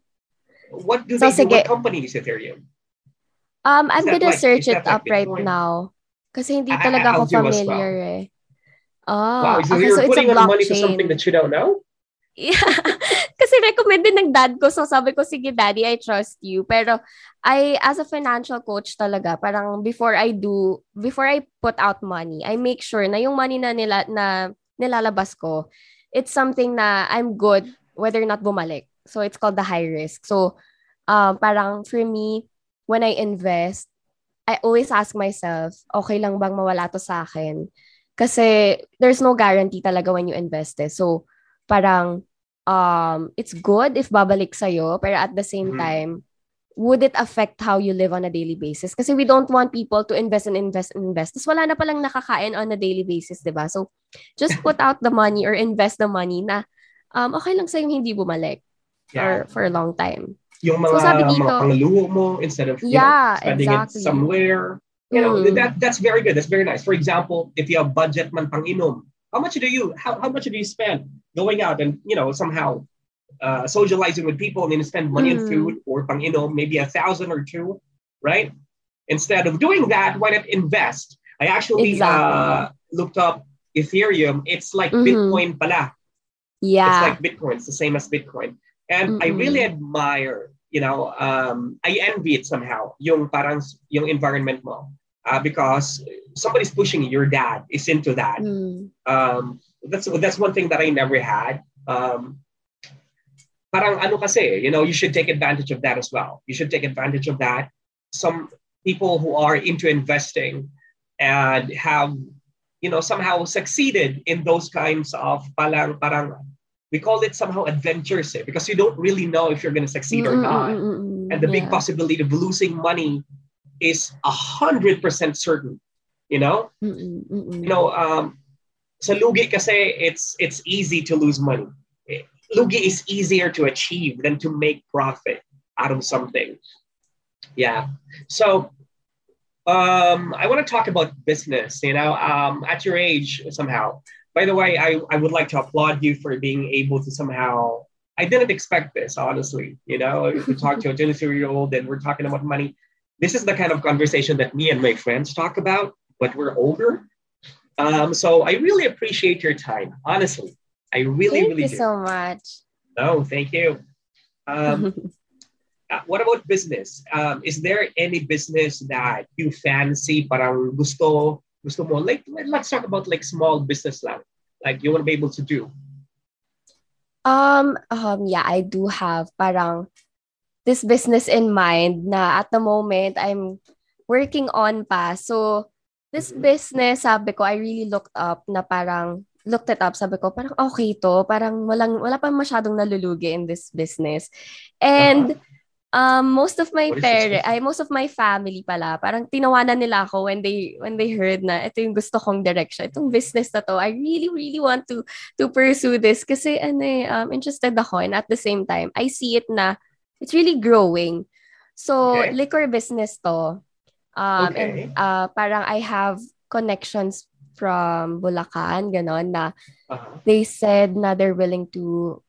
[0.71, 1.49] What do so, they do?
[1.49, 2.65] What company is Ethereum?
[3.63, 5.93] Um, I'm gonna like, search it up right now.
[6.33, 8.09] Kasi hindi talaga I, ako familiar well.
[8.09, 8.21] eh.
[9.05, 11.83] Oh, wow, so okay, you're so putting on money to something that you don't know?
[13.39, 14.71] Kasi recommended ng dad ko.
[14.71, 16.63] So sabi ko, sige daddy, I trust you.
[16.63, 16.99] Pero
[17.43, 22.43] I, as a financial coach talaga, parang before I do, before I put out money,
[22.45, 25.67] I make sure na yung money na nila, na nilalabas ko,
[26.15, 28.87] it's something na I'm good whether or not bumalik.
[29.07, 30.25] So it's called the high risk.
[30.25, 30.55] So
[31.07, 32.47] um, parang for me,
[32.85, 33.87] when I invest,
[34.47, 37.67] I always ask myself, okay lang bang mawala to sa akin?
[38.15, 40.91] Kasi there's no guarantee talaga when you invest eh.
[40.91, 41.25] So
[41.71, 42.27] parang
[42.67, 45.79] um, it's good if babalik sa'yo, pero at the same mm-hmm.
[45.79, 46.11] time,
[46.75, 48.95] would it affect how you live on a daily basis?
[48.95, 51.35] Kasi we don't want people to invest and invest and invest.
[51.35, 53.67] Tapos wala na palang nakakain on a daily basis, di ba?
[53.67, 53.91] So,
[54.35, 56.63] just put out the money or invest the money na
[57.15, 58.63] um, okay lang sa'yo hindi bumalik
[59.15, 59.47] yeah.
[59.47, 60.35] for, for a long time.
[60.63, 63.99] Yung mga, so, sabi dito, mga pangluho mo instead of you yeah, know, spending exactly.
[63.99, 64.79] it somewhere.
[65.11, 65.51] You know, mm.
[65.59, 66.39] that, that's very good.
[66.39, 66.87] That's very nice.
[66.87, 70.29] For example, if you have budget man pang inom, how much do you how, how
[70.29, 72.85] much do you spend going out and you know somehow
[73.41, 75.39] uh, socializing with people and then spend money mm.
[75.39, 77.79] on food or pang you know maybe a thousand or two
[78.21, 78.51] right
[79.07, 82.19] instead of doing that why not invest i actually exactly.
[82.21, 85.07] uh, looked up Ethereum, it's like mm-hmm.
[85.07, 85.93] Bitcoin pala.
[86.61, 86.87] Yeah.
[86.87, 87.55] It's like Bitcoin.
[87.55, 88.57] It's the same as Bitcoin.
[88.89, 89.23] And mm-hmm.
[89.23, 94.91] I really admire, you know, um, I envy it somehow, yung parang yung environment mo.
[95.23, 96.03] Uh, because
[96.35, 98.39] somebody's pushing your dad is into that.
[98.41, 98.89] Mm.
[99.05, 101.61] Um, that's that's one thing that I never had.
[101.87, 102.41] Um,
[103.71, 106.41] parang ano kasi, you know, you should take advantage of that as well.
[106.47, 107.69] You should take advantage of that.
[108.13, 108.49] Some
[108.83, 110.69] people who are into investing
[111.19, 112.17] and have
[112.81, 116.33] you know somehow succeeded in those kinds of parang parang
[116.91, 119.91] we call it somehow adventures eh, because you don't really know if you're going to
[119.91, 121.61] succeed mm-hmm, or not mm-hmm, and the yeah.
[121.61, 123.23] big possibility of losing money
[123.81, 125.79] is a hundred percent certain
[126.29, 128.37] you know mm-hmm, you know um
[129.01, 131.67] sa lugi kasi it's it's easy to lose money
[132.55, 135.41] lugi is easier to achieve than to make profit
[135.81, 136.55] out of something
[137.55, 137.87] yeah.
[138.27, 138.71] So
[139.67, 144.01] um, I want to talk about business, you know, um, at your age somehow.
[144.33, 147.83] By the way, I, I would like to applaud you for being able to somehow,
[148.17, 151.87] I didn't expect this, honestly, you know, to talk to a 23 year old and
[151.87, 152.75] we're talking about money.
[153.21, 156.57] This is the kind of conversation that me and my friends talk about, but we're
[156.57, 157.05] older.
[157.77, 160.57] Um, so I really appreciate your time, honestly.
[160.93, 161.77] I really, thank really you do.
[161.77, 162.41] so much.
[162.97, 163.79] No, thank you.
[164.47, 164.93] Um,
[165.89, 167.03] uh, what about business?
[167.13, 172.85] Um, is there any business that you fancy parang gusto gusto mo like let's talk
[172.85, 174.19] about like small business lang
[174.65, 175.69] like you want to be able to do
[177.25, 179.85] um um yeah I do have parang
[180.65, 183.57] this business in mind na at the moment I'm
[184.05, 185.15] working on pa.
[185.17, 185.69] So
[186.13, 186.43] this mm-hmm.
[186.43, 190.53] business sabi ko I really looked up na parang looked it up sabi ko parang
[190.57, 191.25] okay to.
[191.25, 194.29] Parang walang wala pa masyadong nalulugi in this business.
[194.77, 195.49] And uh-huh.
[195.91, 200.31] Um, most of my parents, ay most of my family pala, parang tinawanan nila ako
[200.31, 203.75] when they when they heard na ito yung gusto kong direction, itong business na to.
[203.75, 205.03] I really really want to
[205.35, 209.11] to pursue this kasi ano eh, um, interested ako and at the same time, I
[209.11, 209.75] see it na
[210.21, 211.25] it's really growing.
[211.73, 212.31] So, okay.
[212.31, 213.65] liquor business to.
[214.13, 214.61] Um, okay.
[214.61, 219.51] and uh, parang I have connections from Bulacan, ganon, na
[219.89, 220.19] uh-huh.
[220.23, 222.19] they said na they're willing to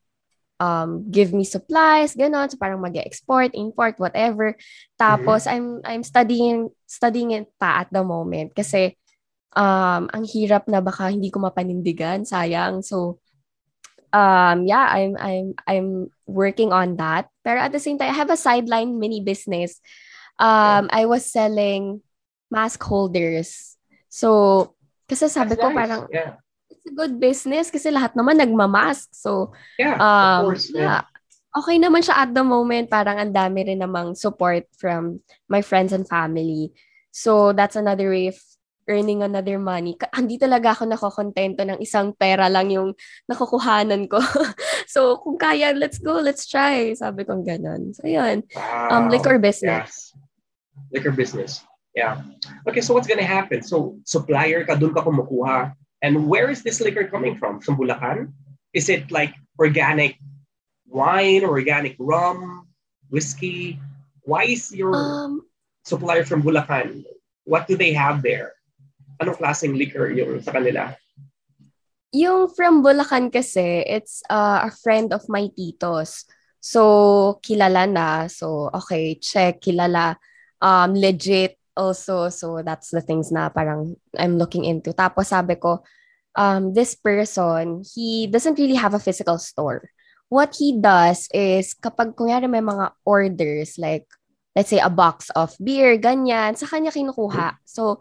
[0.63, 2.47] um, give me supplies, ganon.
[2.51, 4.55] So parang mag-export, import, whatever.
[4.95, 5.55] Tapos mm-hmm.
[5.55, 8.95] I'm I'm studying studying it pa at the moment kasi
[9.59, 12.87] um, ang hirap na baka hindi ko mapanindigan, sayang.
[12.87, 13.19] So
[14.15, 15.89] um, yeah, I'm I'm I'm
[16.33, 17.29] working on that.
[17.45, 19.79] Pero at the same time, I have a sideline mini business.
[20.41, 22.01] Um, I was selling
[22.51, 23.77] mask holders.
[24.09, 24.73] So,
[25.07, 25.79] kasi sabi That's ko nice.
[25.79, 26.41] parang yeah
[26.83, 29.15] it's a good business kasi lahat naman nagmamask.
[29.15, 30.67] So, yeah, um, of course.
[30.75, 31.07] Yeah.
[31.55, 32.91] Okay naman siya at the moment.
[32.91, 36.75] Parang ang dami rin namang support from my friends and family.
[37.15, 38.41] So, that's another way of
[38.89, 39.95] earning another money.
[40.15, 42.95] Hindi talaga ako nakokontento ng isang pera lang yung
[43.31, 44.19] nakukuhanan ko.
[44.95, 46.95] so, kung kaya, let's go, let's try.
[46.95, 47.95] Sabi ko ganun.
[47.95, 48.43] So, yun.
[48.55, 48.89] Wow.
[48.91, 50.15] Um, liquor business.
[50.15, 50.17] Yes.
[50.91, 51.63] Liquor business.
[51.93, 52.25] Yeah.
[52.65, 53.61] Okay, so what's gonna happen?
[53.61, 57.61] So, supplier ka, dun ka kumukuha and where is this liquor coming from?
[57.61, 58.35] From Bulacan?
[58.75, 60.19] Is it like organic
[60.87, 62.67] wine, organic rum,
[63.09, 63.79] whiskey?
[64.27, 65.47] Why is your um,
[65.85, 67.05] supplier from Bulacan?
[67.45, 68.53] What do they have there?
[69.23, 70.91] Anong klaseng liquor yung sa kanila?
[72.13, 76.27] Yung from Bulacan kasi, it's uh, a friend of my titos.
[76.59, 78.27] So, kilala na.
[78.27, 80.19] So, okay, check, kilala.
[80.61, 82.29] Um, legit also.
[82.29, 84.93] So that's the things na parang I'm looking into.
[84.93, 85.83] Tapos sabi ko,
[86.37, 89.91] um, this person, he doesn't really have a physical store.
[90.29, 94.09] What he does is kapag kunyari may mga orders like
[94.57, 97.61] let's say a box of beer, ganyan, sa kanya kinukuha.
[97.65, 98.01] So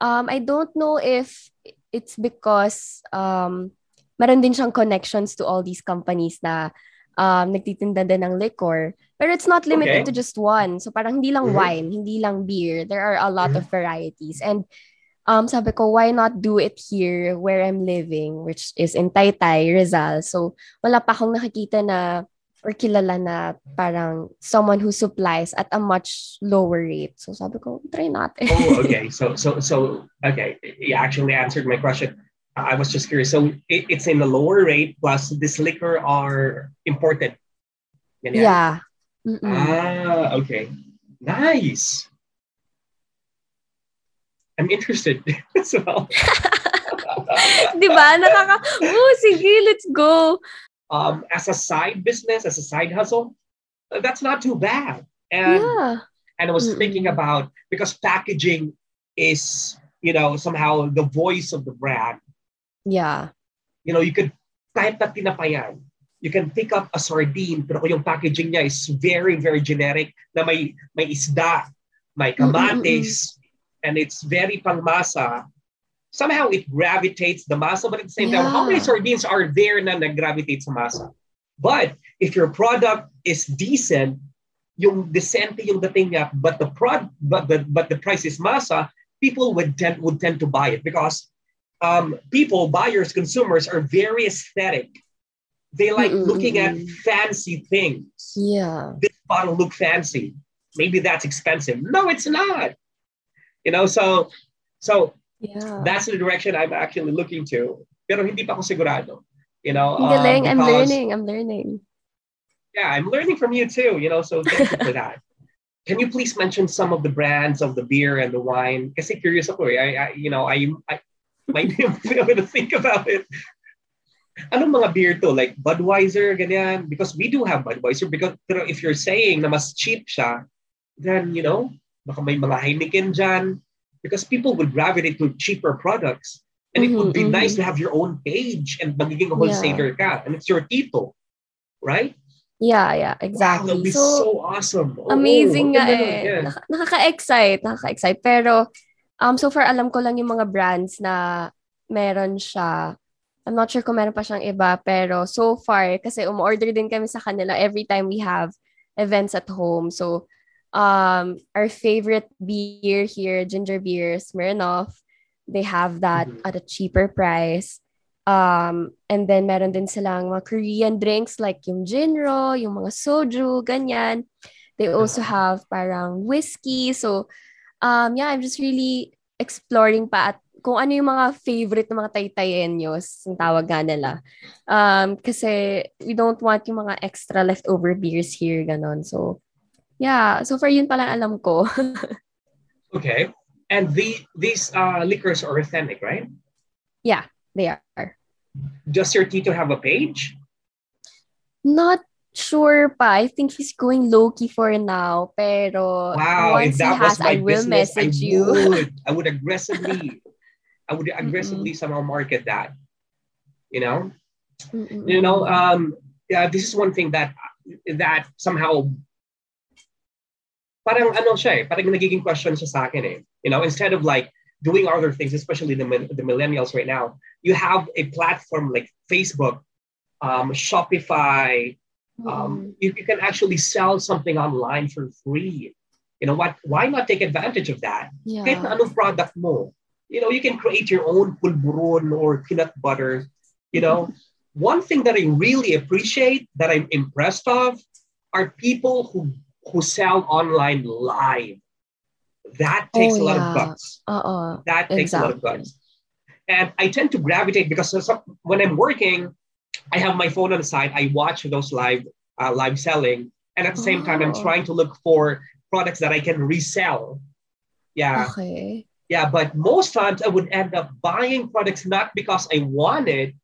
[0.00, 1.48] um, I don't know if
[1.92, 3.72] it's because um,
[4.18, 6.72] meron din siyang connections to all these companies na
[7.20, 8.96] um, nagtitinda din ng liquor.
[9.20, 10.08] Pero it's not limited okay.
[10.08, 10.80] to just one.
[10.80, 11.60] So parang hindi lang mm-hmm.
[11.60, 12.88] wine, hindi lang beer.
[12.88, 13.64] There are a lot mm-hmm.
[13.64, 14.40] of varieties.
[14.40, 14.64] And
[15.28, 19.76] um, sabi ko, why not do it here where I'm living, which is in Taytay,
[19.76, 20.24] Rizal.
[20.24, 22.24] So wala pa akong nakikita na
[22.64, 23.36] or kilala na
[23.76, 27.16] parang someone who supplies at a much lower rate.
[27.16, 28.52] So sabi ko, try natin.
[28.52, 29.08] oh, okay.
[29.08, 30.56] So, so, so, okay.
[30.62, 32.20] You actually answered my question.
[32.56, 33.30] I was just curious.
[33.30, 37.36] So it, it's in the lower rate plus this liquor are imported.
[38.24, 38.44] Ganyan?
[38.44, 38.72] Yeah.
[39.26, 39.40] Mm-mm.
[39.44, 40.68] Ah, okay.
[41.20, 42.08] Nice.
[44.58, 45.24] I'm interested
[45.56, 46.08] as well.
[47.80, 48.16] Di ba?
[48.20, 50.36] Nakaka, oh, sige, let's go.
[50.90, 53.34] Um, as a side business, as a side hustle,
[54.02, 55.06] that's not too bad.
[55.30, 55.98] And, yeah.
[56.38, 58.74] and I was mm thinking about, because packaging
[59.16, 62.18] is, you know, somehow the voice of the brand
[62.84, 63.28] Yeah.
[63.84, 64.32] You know, you could,
[64.76, 65.80] kahit na tinapayan,
[66.20, 70.44] you can pick up a sardine, pero yung packaging niya is very, very generic, na
[70.44, 71.68] may, may isda,
[72.16, 73.40] may kamatis,
[73.82, 75.48] and it's very pangmasa,
[76.10, 78.82] somehow it gravitates the masa, but at the same time, how many Yeah.
[78.82, 81.14] sardines are there na nag-gravitate sa masa?
[81.58, 84.18] But if your product is decent,
[84.80, 88.88] yung decente yung dating niya, but the prod, but the but the price is masa,
[89.20, 91.28] people would tend would tend to buy it because
[91.84, 94.88] um, people, buyers, consumers are very aesthetic.
[95.72, 98.08] They like Mm-mm, looking at fancy things.
[98.34, 98.96] Yeah.
[99.00, 100.34] This bottle look fancy.
[100.76, 101.80] Maybe that's expensive.
[101.82, 102.74] No, it's not.
[103.64, 104.30] You know, so
[104.80, 105.80] so Yeah.
[105.84, 107.86] that's the direction I'm actually looking to.
[108.08, 109.24] Pero hindi pa ako sigurado.
[109.64, 110.48] You know, um, galing.
[110.48, 111.12] I'm learning.
[111.12, 111.80] I'm learning.
[112.76, 113.98] Yeah, I'm learning from you too.
[113.98, 115.20] You know, so thank you for that.
[115.88, 118.92] Can you please mention some of the brands of the beer and the wine?
[118.92, 119.80] Kasi curious ako eh.
[119.80, 121.00] I, I you know, I, I
[121.48, 123.24] might be able to think about it.
[124.52, 125.32] Anong mga beer to?
[125.32, 126.88] Like Budweiser, ganyan?
[126.88, 128.08] Because we do have Budweiser.
[128.08, 130.44] Because, pero if you're saying na mas cheap siya,
[130.96, 131.72] then, you know,
[132.04, 133.60] baka may mga Heineken dyan.
[134.02, 136.42] Because people would gravitate to cheaper products.
[136.72, 137.60] And it would be Mhm, nice mhm.
[137.60, 140.22] to have your own page and magiging wholesaler ka.
[140.22, 141.18] And it's your tito.
[141.82, 142.14] Right?
[142.60, 143.66] Yeah, yeah, Wow, exactly.
[143.72, 144.92] that'd be so, so, awesome.
[145.00, 146.20] Oo, amazing nga eh.
[146.28, 146.40] yeah.
[146.44, 148.20] Naka- nakaka-excite, nakaka-excite.
[148.20, 148.68] Pero,
[149.16, 151.48] um, so far, alam ko lang yung mga brands na
[151.88, 153.00] meron siya.
[153.48, 157.08] I'm not sure kung meron pa siyang iba, pero so far, kasi umorder din kami
[157.08, 158.52] sa kanila every time we have
[159.00, 159.88] events at home.
[159.88, 160.28] So,
[160.72, 164.94] um, our favorite beer here, ginger beer, Smirnoff,
[165.50, 166.40] they have that Mhm.
[166.46, 167.82] at a cheaper price.
[168.26, 173.66] Um, and then meron din silang mga Korean drinks like yung Jinro, yung mga soju,
[173.66, 174.30] ganyan.
[174.78, 176.94] They also have parang whiskey.
[176.94, 177.26] So,
[177.82, 182.12] um, yeah, I'm just really exploring pa at kung ano yung mga favorite ng mga
[182.12, 184.20] taytayenyos, yung tawag nga nila.
[184.68, 189.00] Um, kasi we don't want yung mga extra leftover beers here, ganon.
[189.02, 189.40] So,
[190.00, 190.42] yeah.
[190.42, 191.68] So, far yun palang alam ko.
[192.90, 193.30] Okay.
[193.70, 196.26] And the these uh, liquors are authentic, right?
[197.06, 198.18] Yeah, they are.
[198.82, 200.34] Does your Tito have a page?
[201.62, 202.02] Not
[202.34, 203.22] sure pa.
[203.22, 205.30] I think he's going low-key for now.
[205.38, 208.42] Pero Wow, once if he that has, was my I will business, message I you.
[208.50, 208.90] would.
[209.06, 210.18] I would aggressively,
[210.90, 212.74] I would aggressively somehow market that.
[213.70, 213.98] You know,
[214.74, 215.06] Mm-mm.
[215.06, 215.46] you know.
[215.46, 215.94] Um,
[216.26, 217.38] yeah, this is one thing that
[217.86, 218.90] that somehow
[220.84, 223.18] parang ano siya eh, parang nagiging question siya sa akin eh.
[223.44, 224.30] You know, instead of like
[224.62, 229.60] doing other things, especially the, the millennials right now, you have a platform like Facebook,
[230.20, 231.76] um, Shopify,
[232.26, 235.74] um, you, you can actually sell something online for free.
[236.20, 236.56] You know what?
[236.64, 238.10] Why not take advantage of that?
[238.44, 239.72] Kahit na anong product mo.
[240.12, 243.24] You know, you can create your own pulburon or peanut butter.
[243.72, 244.12] You know,
[244.52, 247.80] one thing that I really appreciate, that I'm impressed of,
[248.34, 249.32] are people who
[249.72, 251.56] who sell online live.
[252.58, 253.54] That takes Oh, a lot of yeah.
[253.54, 254.02] guts.
[254.10, 254.62] Oo.
[254.66, 255.58] That takes a lot of Exactly.
[255.58, 255.78] guts.
[256.48, 257.94] And I tend to gravitate because
[258.42, 259.34] when I'm working,
[259.92, 260.90] I have my phone on the side.
[260.94, 262.02] I watch those live
[262.40, 264.42] uh, live selling, and at the same time, I'm Oh.
[264.42, 267.20] trying to look for products that I can resell.
[267.94, 268.86] Yeah, Okay.
[269.12, 269.28] yeah.
[269.30, 273.36] But most times, I would end up buying products not because I wanted.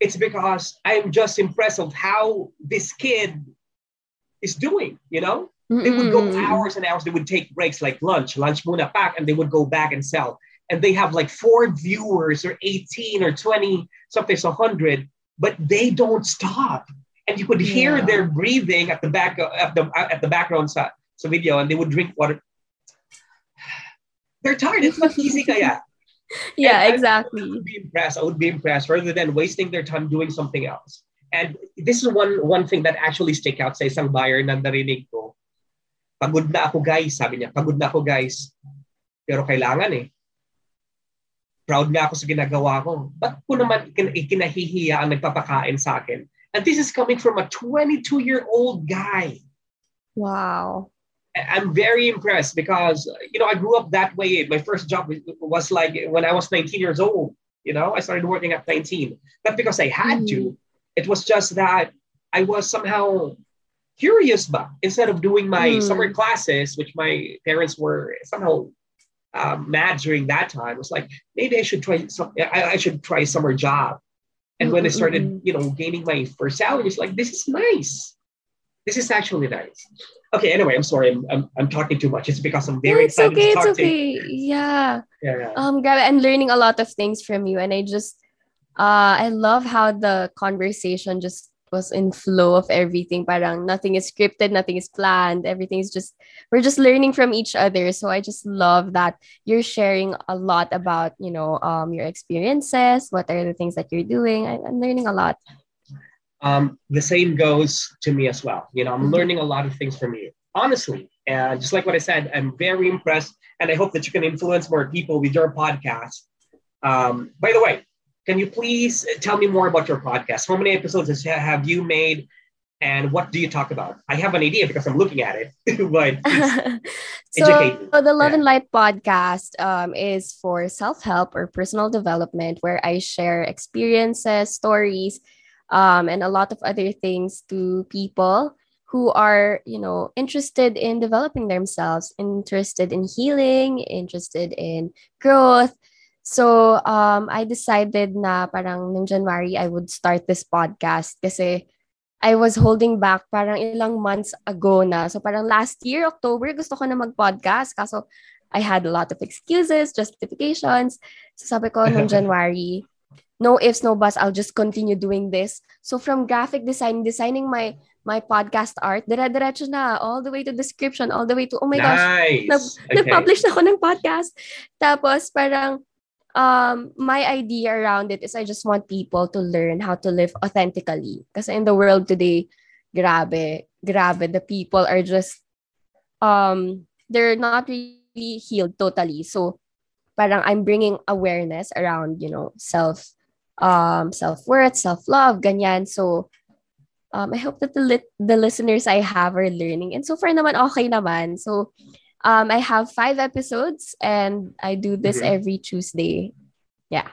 [0.00, 3.42] It's because I'm just impressed of how this kid
[4.40, 4.98] is doing.
[5.10, 5.50] You know,
[5.82, 6.44] they would go mm-hmm.
[6.44, 7.04] hours and hours.
[7.04, 10.04] They would take breaks like lunch, lunch muna pack, and they would go back and
[10.04, 10.38] sell.
[10.70, 15.08] And they have like four viewers or 18 or 20, sometimes 100,
[15.38, 16.88] but they don't stop.
[17.26, 18.04] And you could hear Yeah.
[18.04, 21.74] their breathing at the back at the at the background sa, sa video, and they
[21.74, 22.40] would drink water.
[24.42, 24.84] They're tired.
[24.84, 25.80] It's not easy kaya.
[26.56, 28.18] Yeah, And I- I would be impressed.
[28.18, 31.04] I would be impressed rather than wasting their time doing something else.
[31.32, 35.10] And this is one one thing that actually stick out sa isang buyer na narinig
[35.10, 35.34] ko.
[36.18, 37.50] Pagod na ako guys, sabi niya.
[37.50, 38.54] Pagod na ako guys.
[39.26, 40.06] Pero kailangan eh.
[41.64, 43.08] Proud nga ako sa ginagawa ko.
[43.16, 46.28] Ba't ko naman ikin- ikinahihiya ang nagpapakain sa akin?
[46.52, 49.40] And this is coming from a 22-year-old guy.
[50.14, 50.92] Wow.
[51.34, 54.46] I'm very impressed because you know I grew up that way.
[54.46, 55.10] My first job
[55.42, 57.34] was- like when I was 19 years old.
[57.64, 59.16] You know, I started working at 19.
[59.42, 60.52] Not because I had to.
[60.94, 61.96] It was just that
[62.28, 63.34] I was somehow
[63.98, 64.46] curious.
[64.46, 65.82] But instead of doing my Mm.
[65.82, 68.68] summer classes, which my parents were somehow
[69.34, 72.32] um, mad during that time, was like maybe I should try some.
[72.38, 73.98] I, I should try a summer job.
[74.60, 78.14] And when I started, you know, gaining my first salary, it's like this is nice.
[78.86, 79.80] This is actually nice.
[80.32, 81.10] Okay, anyway, I'm sorry.
[81.10, 82.28] I'm, I'm, I'm talking too much.
[82.28, 83.42] It's because I'm very Yeah, it's excited okay.
[83.42, 84.20] to It's talk to you.
[84.20, 84.26] okay.
[84.28, 85.00] Yeah.
[85.22, 85.52] Yeah.
[85.56, 88.14] Um, grabe, I'm learning a lot of things from you, and I just
[88.74, 93.26] Uh, I love how the conversation just was in flow of everything.
[93.26, 95.42] Parang nothing is scripted, nothing is planned.
[95.42, 96.14] Everything is just
[96.54, 97.90] we're just learning from each other.
[97.90, 103.10] So I just love that you're sharing a lot about you know um your experiences.
[103.10, 104.46] What are the things that you're doing?
[104.46, 105.36] I, I'm learning a lot.
[106.40, 108.68] Um, the same goes to me as well.
[108.72, 109.12] You know, I'm Mhm.
[109.16, 111.08] learning a lot of things from you, honestly.
[111.26, 114.24] And just like what I said, I'm very impressed, and I hope that you can
[114.24, 116.28] influence more people with your podcast.
[116.82, 117.86] Um, by the way,
[118.26, 120.48] can you please tell me more about your podcast?
[120.48, 122.28] How many episodes have you made,
[122.80, 123.98] and what do you talk about?
[124.08, 125.52] I have an idea because I'm looking at it,
[125.92, 126.22] but
[127.34, 128.34] please so the Love Yeah.
[128.34, 135.20] and Light podcast um, is for self-help or personal development where I share experiences, stories,
[135.70, 138.56] um, and a lot of other things to people
[138.86, 145.74] who are, you know, interested in developing themselves, interested in healing, interested in growth.
[146.24, 151.68] So um, I decided na parang nung January I would start this podcast kasi
[152.24, 155.12] I was holding back parang ilang months ago na.
[155.12, 157.76] So parang last year, October, gusto ko na mag-podcast.
[157.76, 158.08] Kaso
[158.48, 160.96] I had a lot of excuses, justifications.
[161.36, 162.88] So sabi ko nung January,
[163.36, 165.60] no ifs, no buts, I'll just continue doing this.
[165.84, 170.56] So from graphic design, designing my my podcast art, dire-diretso na, all the way to
[170.56, 172.00] description, all the way to, oh my gosh,
[172.48, 172.76] nice.
[172.88, 173.00] Okay.
[173.00, 174.32] nag-publish na ako ng podcast.
[174.80, 175.84] Tapos parang
[176.34, 180.34] um my idea around it is I just want people to learn how to live
[180.44, 181.26] authentically.
[181.34, 182.48] Kasi in the world today,
[182.94, 185.40] grabe, grabe, the people are just
[186.20, 189.22] um they're not really healed totally.
[189.22, 189.58] So
[190.16, 193.14] parang I'm bringing awareness around, you know, self
[193.62, 195.86] um self-worth, self-love, ganyan.
[195.86, 196.30] So
[197.14, 199.94] um I hope that the lit- the listeners I have are learning.
[199.94, 201.38] And so far naman okay naman.
[201.38, 201.70] So
[202.24, 205.26] um, I have five episodes and I do this Mhm.
[205.34, 206.32] every Tuesday.
[206.90, 207.08] Yeah.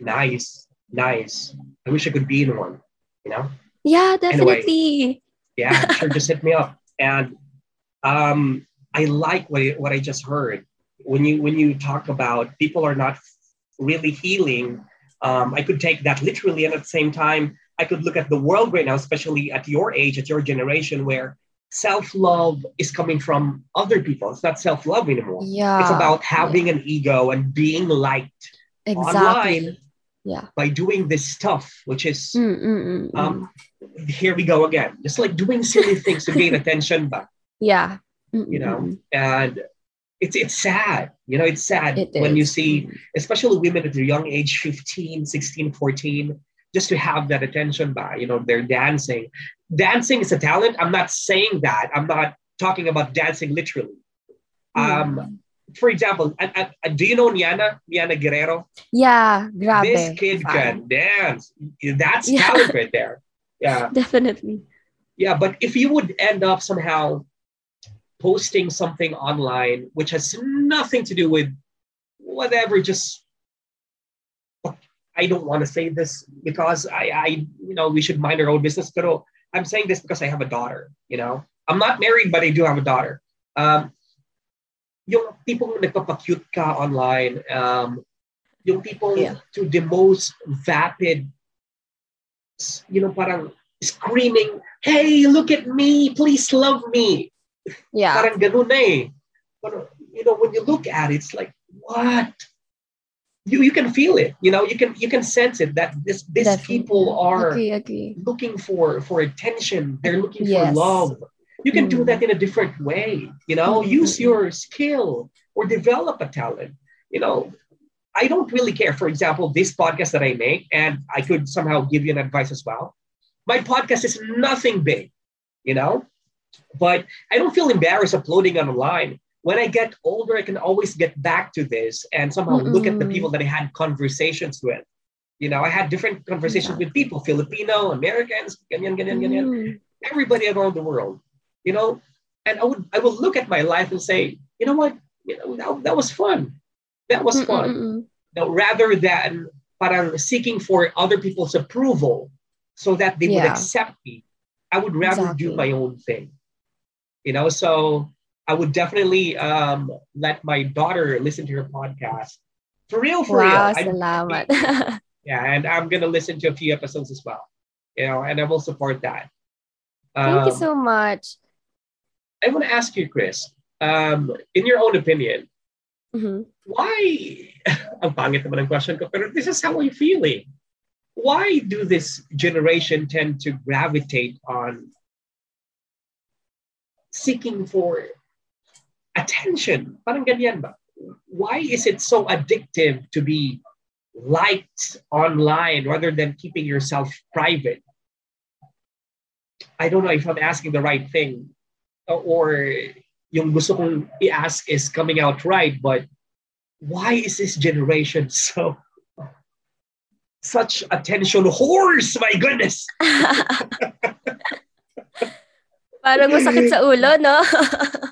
[0.00, 1.54] Nice, nice.
[1.86, 2.80] I wish I could be in one.
[3.24, 3.50] You know.
[3.84, 4.56] Yeah, Anyway.
[4.62, 5.22] definitely.
[5.56, 6.76] yeah, sure, just hit me up.
[6.98, 7.36] And
[8.02, 10.66] um, I like what I, what I just heard
[10.98, 13.18] when you when you talk about people are not
[13.78, 14.84] really healing.
[15.22, 18.28] Um, I could take that literally, and at the same time, I could look at
[18.28, 21.36] the world right now, especially at your age, at your generation, where
[21.84, 24.26] self love is coming from other people.
[24.32, 25.42] It's not self love anymore.
[25.44, 25.80] Yeah.
[25.80, 28.44] it's about having an ego and being liked
[28.86, 29.20] exactly.
[29.20, 29.66] online
[30.24, 30.44] Yeah.
[30.60, 33.36] by doing this stuff, which is Mm, mm, mm, um,
[34.20, 37.28] here we go again, just like doing silly things to gain attention back.
[37.72, 37.98] yeah.
[38.32, 38.78] You know
[39.12, 39.52] and
[40.24, 42.88] it's it's sad you know it's sad It when you see
[43.20, 46.40] especially women at their young age 15 16 14
[46.74, 49.28] just to have that attention by you know they're dancing.
[49.74, 50.76] Dancing is a talent.
[50.78, 51.90] I'm not saying that.
[51.94, 53.96] I'm not talking about dancing literally.
[54.74, 55.40] Um
[55.74, 58.68] for example I, I, do you know Niana Niana Guerrero?
[58.92, 59.82] Yeah, grabe.
[59.82, 61.52] this kid can dance.
[61.96, 62.42] That's Yeah.
[62.42, 63.20] talent right there.
[63.60, 63.88] Yeah.
[63.90, 64.60] Definitely.
[65.16, 67.24] yeah, but if you would end up somehow
[68.20, 71.48] posting something online which has nothing to do with
[72.18, 73.24] whatever, just
[75.16, 77.26] I don't want to say this because I, I,
[77.60, 78.92] you know, we should mind our own business.
[78.94, 80.90] But I'm saying this because I have a daughter.
[81.08, 83.20] You know, I'm not married, but I do have a daughter.
[83.56, 83.92] Um,
[85.06, 88.04] yung tipong nagpapacute ka online, um,
[88.66, 89.38] yung tipong Yeah.
[89.54, 90.34] to the most
[90.66, 91.30] vapid,
[92.90, 97.30] you know, parang screaming, hey, look at me, please love me.
[97.94, 98.18] Yeah.
[98.18, 99.14] Parang ganun eh.
[99.62, 102.34] But, you know, when you look at it, it's like, what?
[103.46, 106.24] You, you can feel it, you know, you can you can sense it that this
[106.36, 106.76] these Definitely.
[106.78, 108.16] people are Agree, agree.
[108.28, 110.74] looking for for attention they're looking Yes.
[110.74, 111.10] for love
[111.64, 112.06] you can do Mm.
[112.06, 116.26] that in a different way you know Mm, use mm, your skill or develop a
[116.26, 116.72] talent
[117.10, 117.52] you know
[118.14, 121.80] i don't really care for example this podcast that i make and i could somehow
[121.92, 122.94] give you an advice as well
[123.46, 125.10] my podcast is nothing big
[125.64, 126.04] you know
[126.78, 131.12] but i don't feel embarrassed uploading online when i get older i can always get
[131.30, 134.84] back to this and somehow look at the people that i had conversations with.
[135.42, 139.46] You know i had different conversations with people filipino americans ganyan, ganyan, ganyan.
[139.52, 139.80] Mm.
[140.10, 141.16] everybody around the world,
[141.66, 141.88] you know.
[142.46, 144.20] And I would I would look at my life and say,
[144.58, 144.94] you know what,
[145.28, 146.40] you know that, that was fun,
[147.10, 147.68] that was Mm, fun.
[148.36, 149.30] Now, rather than
[149.82, 152.30] parang seeking for other people's approval
[152.74, 154.24] so that they would accept me,
[154.74, 156.24] I would rather do my own thing.
[157.26, 158.08] You know, so
[158.46, 162.38] I would definitely um, let my daughter listen to your podcast.
[162.88, 163.74] For real, for Wow, real.
[163.74, 164.44] I- salamat.
[165.26, 167.42] yeah, and I'm gonna listen to a few episodes as well.
[167.98, 169.30] You know, and I will support that.
[170.14, 171.36] Thank you Um, so much.
[172.44, 175.48] I want to ask you, Chris, um, in your own opinion,
[176.14, 176.46] Mhm.
[176.64, 176.94] why,
[178.04, 180.46] ang pangit naman ang question ko, pero this is how I'm feeling.
[181.16, 184.92] why do this generation tend to gravitate on
[187.10, 188.04] seeking for
[189.16, 189.98] attention?
[190.04, 190.76] Parang ganyan ba?
[191.26, 193.60] Why is it so addictive to be
[194.14, 197.82] liked online rather than keeping yourself private?
[199.80, 201.50] I don't know if I'm asking the right thing
[202.08, 202.72] or
[203.30, 206.06] yung gusto kong i-ask is coming out right, but
[206.78, 208.76] why is this generation so
[210.42, 212.14] such attention whores?
[212.20, 212.86] My goodness!
[216.06, 217.42] parang masakit sa ulo, no?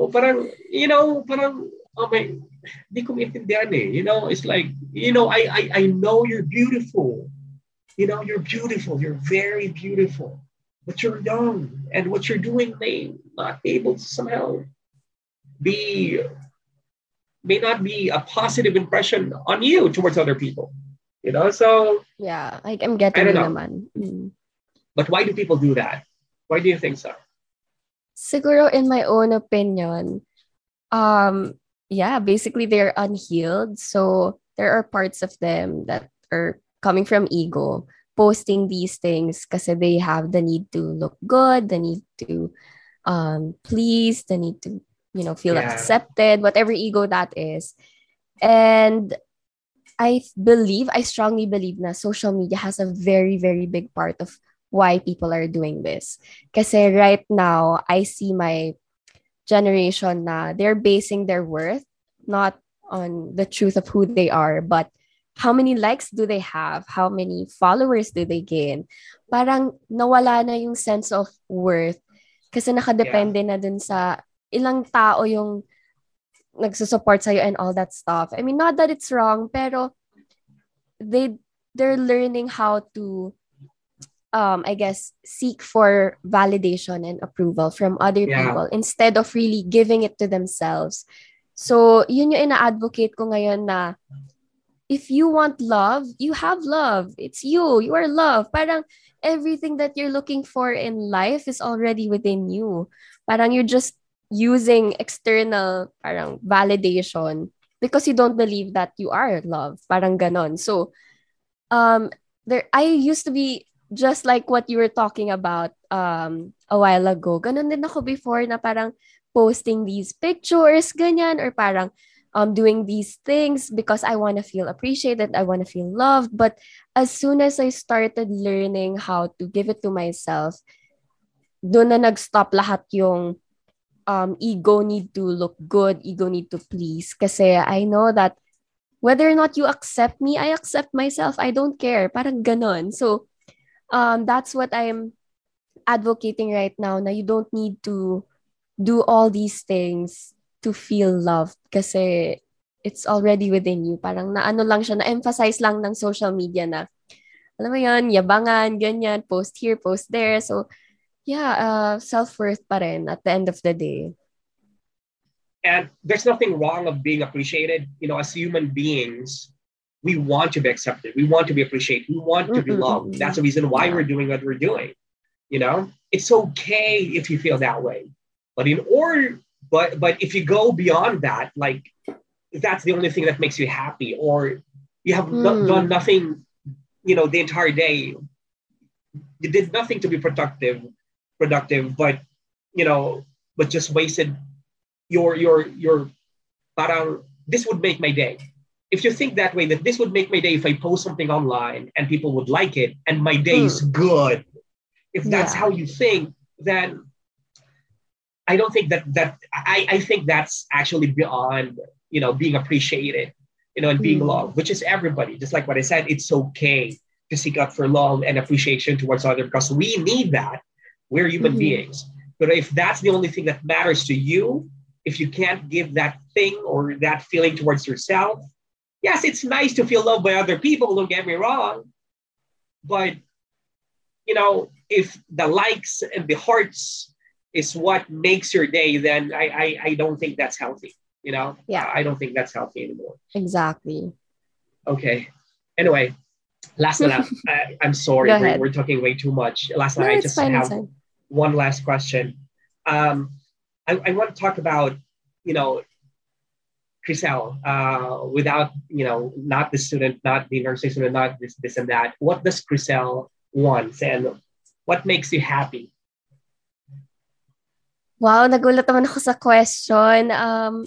[0.00, 2.32] oh, parang, you know, parang, oh my,
[2.88, 3.92] di ko maintindihan eh.
[3.92, 7.28] You know, it's like, you know, I, I, I know you're beautiful.
[8.00, 8.96] You know, you're beautiful.
[8.96, 10.40] You're very beautiful.
[10.88, 11.84] But you're young.
[11.92, 14.64] And what you're doing may not be able to somehow
[15.60, 16.24] be,
[17.44, 20.72] may not be a positive impression on you towards other people.
[21.20, 22.00] You know, so.
[22.16, 23.52] Yeah, like I'm getting I don't know.
[23.52, 23.92] naman.
[23.92, 24.32] Mm.
[24.96, 26.08] But why do people do that?
[26.48, 27.12] Why do you think so?
[28.20, 30.20] Siguro in my own opinion,
[30.92, 31.56] um,
[31.88, 33.78] yeah, basically they're unhealed.
[33.78, 39.64] So there are parts of them that are coming from ego, posting these things because
[39.64, 42.52] they have the need to look good, the need to
[43.06, 45.72] um, please, the need to, you know, feel yeah.
[45.72, 47.72] accepted, whatever ego that is.
[48.42, 49.16] And
[49.98, 54.38] I believe, I strongly believe that social media has a very, very big part of
[54.70, 56.18] why people are doing this.
[56.50, 58.74] Because right now, I see my
[59.46, 61.84] generation na they're basing their worth
[62.26, 64.90] not on the truth of who they are, but
[65.36, 66.84] how many likes do they have?
[66.86, 68.86] How many followers do they gain?
[69.30, 71.98] Parang nawala na yung sense of worth
[72.50, 73.54] kasi nakadepende yeah.
[73.54, 74.18] na dun sa
[74.50, 75.62] ilang tao yung
[76.58, 78.34] nagsusupport sa'yo and all that stuff.
[78.34, 79.94] I mean, not that it's wrong, pero
[80.98, 81.38] they
[81.72, 83.32] they're learning how to
[84.32, 88.46] um, I guess, seek for validation and approval from other yeah.
[88.46, 91.04] people instead of really giving it to themselves.
[91.54, 93.94] So, yun yung ina-advocate ko ngayon na
[94.88, 97.14] if you want love, you have love.
[97.18, 97.80] It's you.
[97.80, 98.50] You are love.
[98.50, 98.82] Parang
[99.22, 102.88] everything that you're looking for in life is already within you.
[103.28, 103.94] Parang you're just
[104.30, 107.50] using external parang validation
[107.82, 109.78] because you don't believe that you are love.
[109.86, 110.58] Parang ganon.
[110.58, 110.90] So,
[111.70, 112.10] um,
[112.46, 117.06] there, I used to be just like what you were talking about um, a while
[117.10, 118.94] ago, ganun din ako before na parang
[119.34, 121.90] posting these pictures, ganyan, or parang
[122.34, 126.30] um, doing these things because I want to feel appreciated, I want to feel loved.
[126.34, 126.58] But
[126.94, 130.58] as soon as I started learning how to give it to myself,
[131.60, 133.36] doon na nag-stop lahat yung
[134.06, 137.14] um, ego need to look good, ego need to please.
[137.14, 138.38] Kasi I know that
[139.00, 141.36] whether or not you accept me, I accept myself.
[141.38, 142.08] I don't care.
[142.08, 142.92] Parang ganon.
[142.92, 143.29] So,
[143.92, 145.12] um, that's what I'm
[145.86, 148.24] advocating right now na you don't need to
[148.80, 150.32] do all these things
[150.62, 152.38] to feel loved kasi
[152.84, 153.96] it's already within you.
[154.00, 156.88] Parang na ano lang siya, na-emphasize lang ng social media na,
[157.60, 160.40] alam mo yun, yabangan, ganyan, post here, post there.
[160.40, 160.64] So,
[161.28, 164.16] yeah, uh, self-worth pa rin at the end of the day.
[165.60, 167.84] And there's nothing wrong of being appreciated.
[168.00, 169.52] You know, as human beings,
[170.02, 171.14] we want to be accepted.
[171.14, 172.08] We want to be appreciated.
[172.08, 173.18] We want to be loved.
[173.18, 174.94] That's the reason why we're doing what we're doing.
[175.50, 178.06] You know, it's okay if you feel that way.
[178.56, 179.38] But in order,
[179.70, 181.84] but but if you go beyond that, like
[182.52, 184.62] that's the only thing that makes you happy, or
[185.04, 185.42] you have mm.
[185.42, 186.46] no, done nothing,
[187.04, 188.14] you know, the entire day.
[189.40, 190.82] You did nothing to be productive,
[191.38, 192.20] productive, but
[192.74, 193.24] you know,
[193.56, 194.36] but just wasted
[195.08, 196.08] your your your
[196.78, 198.38] parang this would make my day
[198.90, 201.30] if you think that way, that this would make my day if I post something
[201.30, 203.92] online and people would like it and my day is mm.
[203.92, 204.44] good.
[205.14, 205.60] If that's yeah.
[205.60, 207.04] how you think, then
[208.48, 211.78] I don't think that that I, I think that's actually beyond
[212.10, 213.32] you know being appreciated,
[213.76, 214.26] you know, and being mm.
[214.26, 215.38] loved, which is everybody.
[215.38, 216.98] Just like what I said, it's okay
[217.30, 220.62] to seek out for love and appreciation towards others because we need that.
[221.10, 221.58] We're human mm.
[221.58, 222.04] beings.
[222.40, 224.68] But if that's the only thing that matters to you,
[225.04, 228.40] if you can't give that thing or that feeling towards yourself,
[229.02, 231.84] yes, it's nice to feel loved by other people, don't get me wrong.
[232.84, 233.14] But,
[234.26, 237.14] you know, if the likes and the hearts
[237.52, 240.94] is what makes your day, then I, I, I don't think that's healthy.
[241.22, 243.16] You know, yeah, I don't think that's healthy anymore.
[243.34, 244.12] Exactly.
[244.86, 245.28] Okay.
[245.76, 246.14] Anyway,
[246.78, 247.12] last one.
[247.48, 249.70] I, am sorry, we're, we're, talking way too much.
[249.76, 250.72] Last no, I just fine, have
[251.28, 252.38] one last question.
[252.86, 253.32] Um,
[253.86, 254.96] I, I want to talk about,
[255.44, 255.82] you know,
[257.06, 261.76] Crisel, uh, without you know, not the student, not the nursing student, not this, this
[261.76, 262.14] and that.
[262.18, 264.36] What does Crisel want, and
[264.84, 265.92] what makes you happy?
[268.20, 270.28] Wow, nagulat naman ako sa question.
[270.28, 270.84] Um,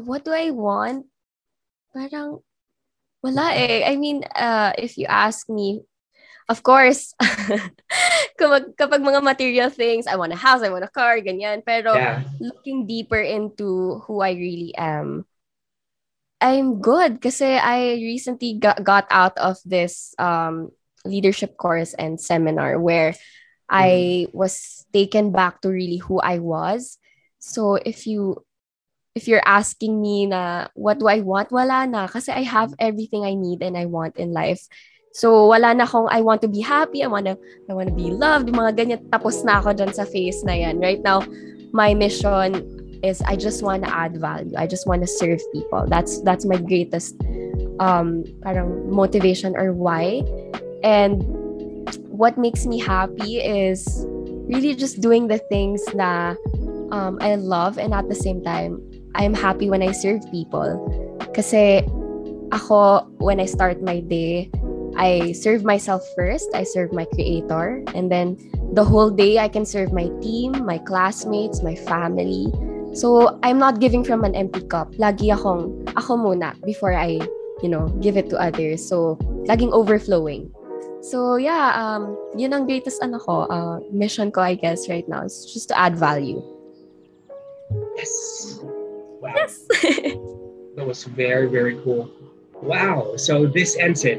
[0.00, 1.04] what do I want?
[1.92, 2.40] Parang
[3.20, 3.84] wala eh.
[3.84, 5.84] I mean, uh, if you ask me,
[6.48, 7.14] of course,
[8.40, 11.64] kapag, kapag mga material things, I want a house, I want a car, ganyan.
[11.64, 12.22] Pero yeah.
[12.40, 15.26] looking deeper into who I really am,
[16.40, 20.70] I'm good kasi I recently got, got out of this um,
[21.04, 23.14] leadership course and seminar where
[23.68, 24.36] I mm-hmm.
[24.36, 26.98] was taken back to really who I was.
[27.38, 28.44] So if you
[29.16, 33.24] if you're asking me na what do I want, wala na kasi I have everything
[33.24, 34.68] I need and I want in life.
[35.16, 37.96] So wala na akong I want to be happy, I want to I want to
[37.96, 40.76] be loved, mga ganyan tapos na ako dyan sa phase na yan.
[40.76, 41.24] Right now,
[41.72, 42.60] my mission
[43.00, 44.52] is I just want to add value.
[44.60, 45.88] I just want to serve people.
[45.88, 47.16] That's that's my greatest
[47.80, 50.20] um parang motivation or why.
[50.84, 51.24] And
[52.12, 53.88] what makes me happy is
[54.52, 56.36] really just doing the things that
[56.92, 58.84] um, I love and at the same time,
[59.16, 60.76] I'm happy when I serve people.
[61.32, 61.88] Kasi
[62.52, 64.52] ako, when I start my day,
[64.96, 66.50] I serve myself first.
[66.54, 67.84] I serve my creator.
[67.94, 68.36] And then
[68.72, 72.52] the whole day, I can serve my team, my classmates, my family.
[72.92, 74.92] So, I'm not giving from an empty cup.
[74.96, 77.20] Lagi akong, ako muna before I,
[77.62, 78.80] you know, give it to others.
[78.80, 80.50] So, laging overflowing.
[81.06, 85.22] So yeah, um, yun ang greatest ano ko, uh, mission ko I guess right now
[85.22, 86.42] is just to add value.
[87.94, 88.58] Yes.
[89.22, 89.30] Wow.
[89.38, 89.54] Yes.
[90.74, 92.10] that was very very cool.
[92.58, 93.14] Wow.
[93.14, 94.18] So this ends it.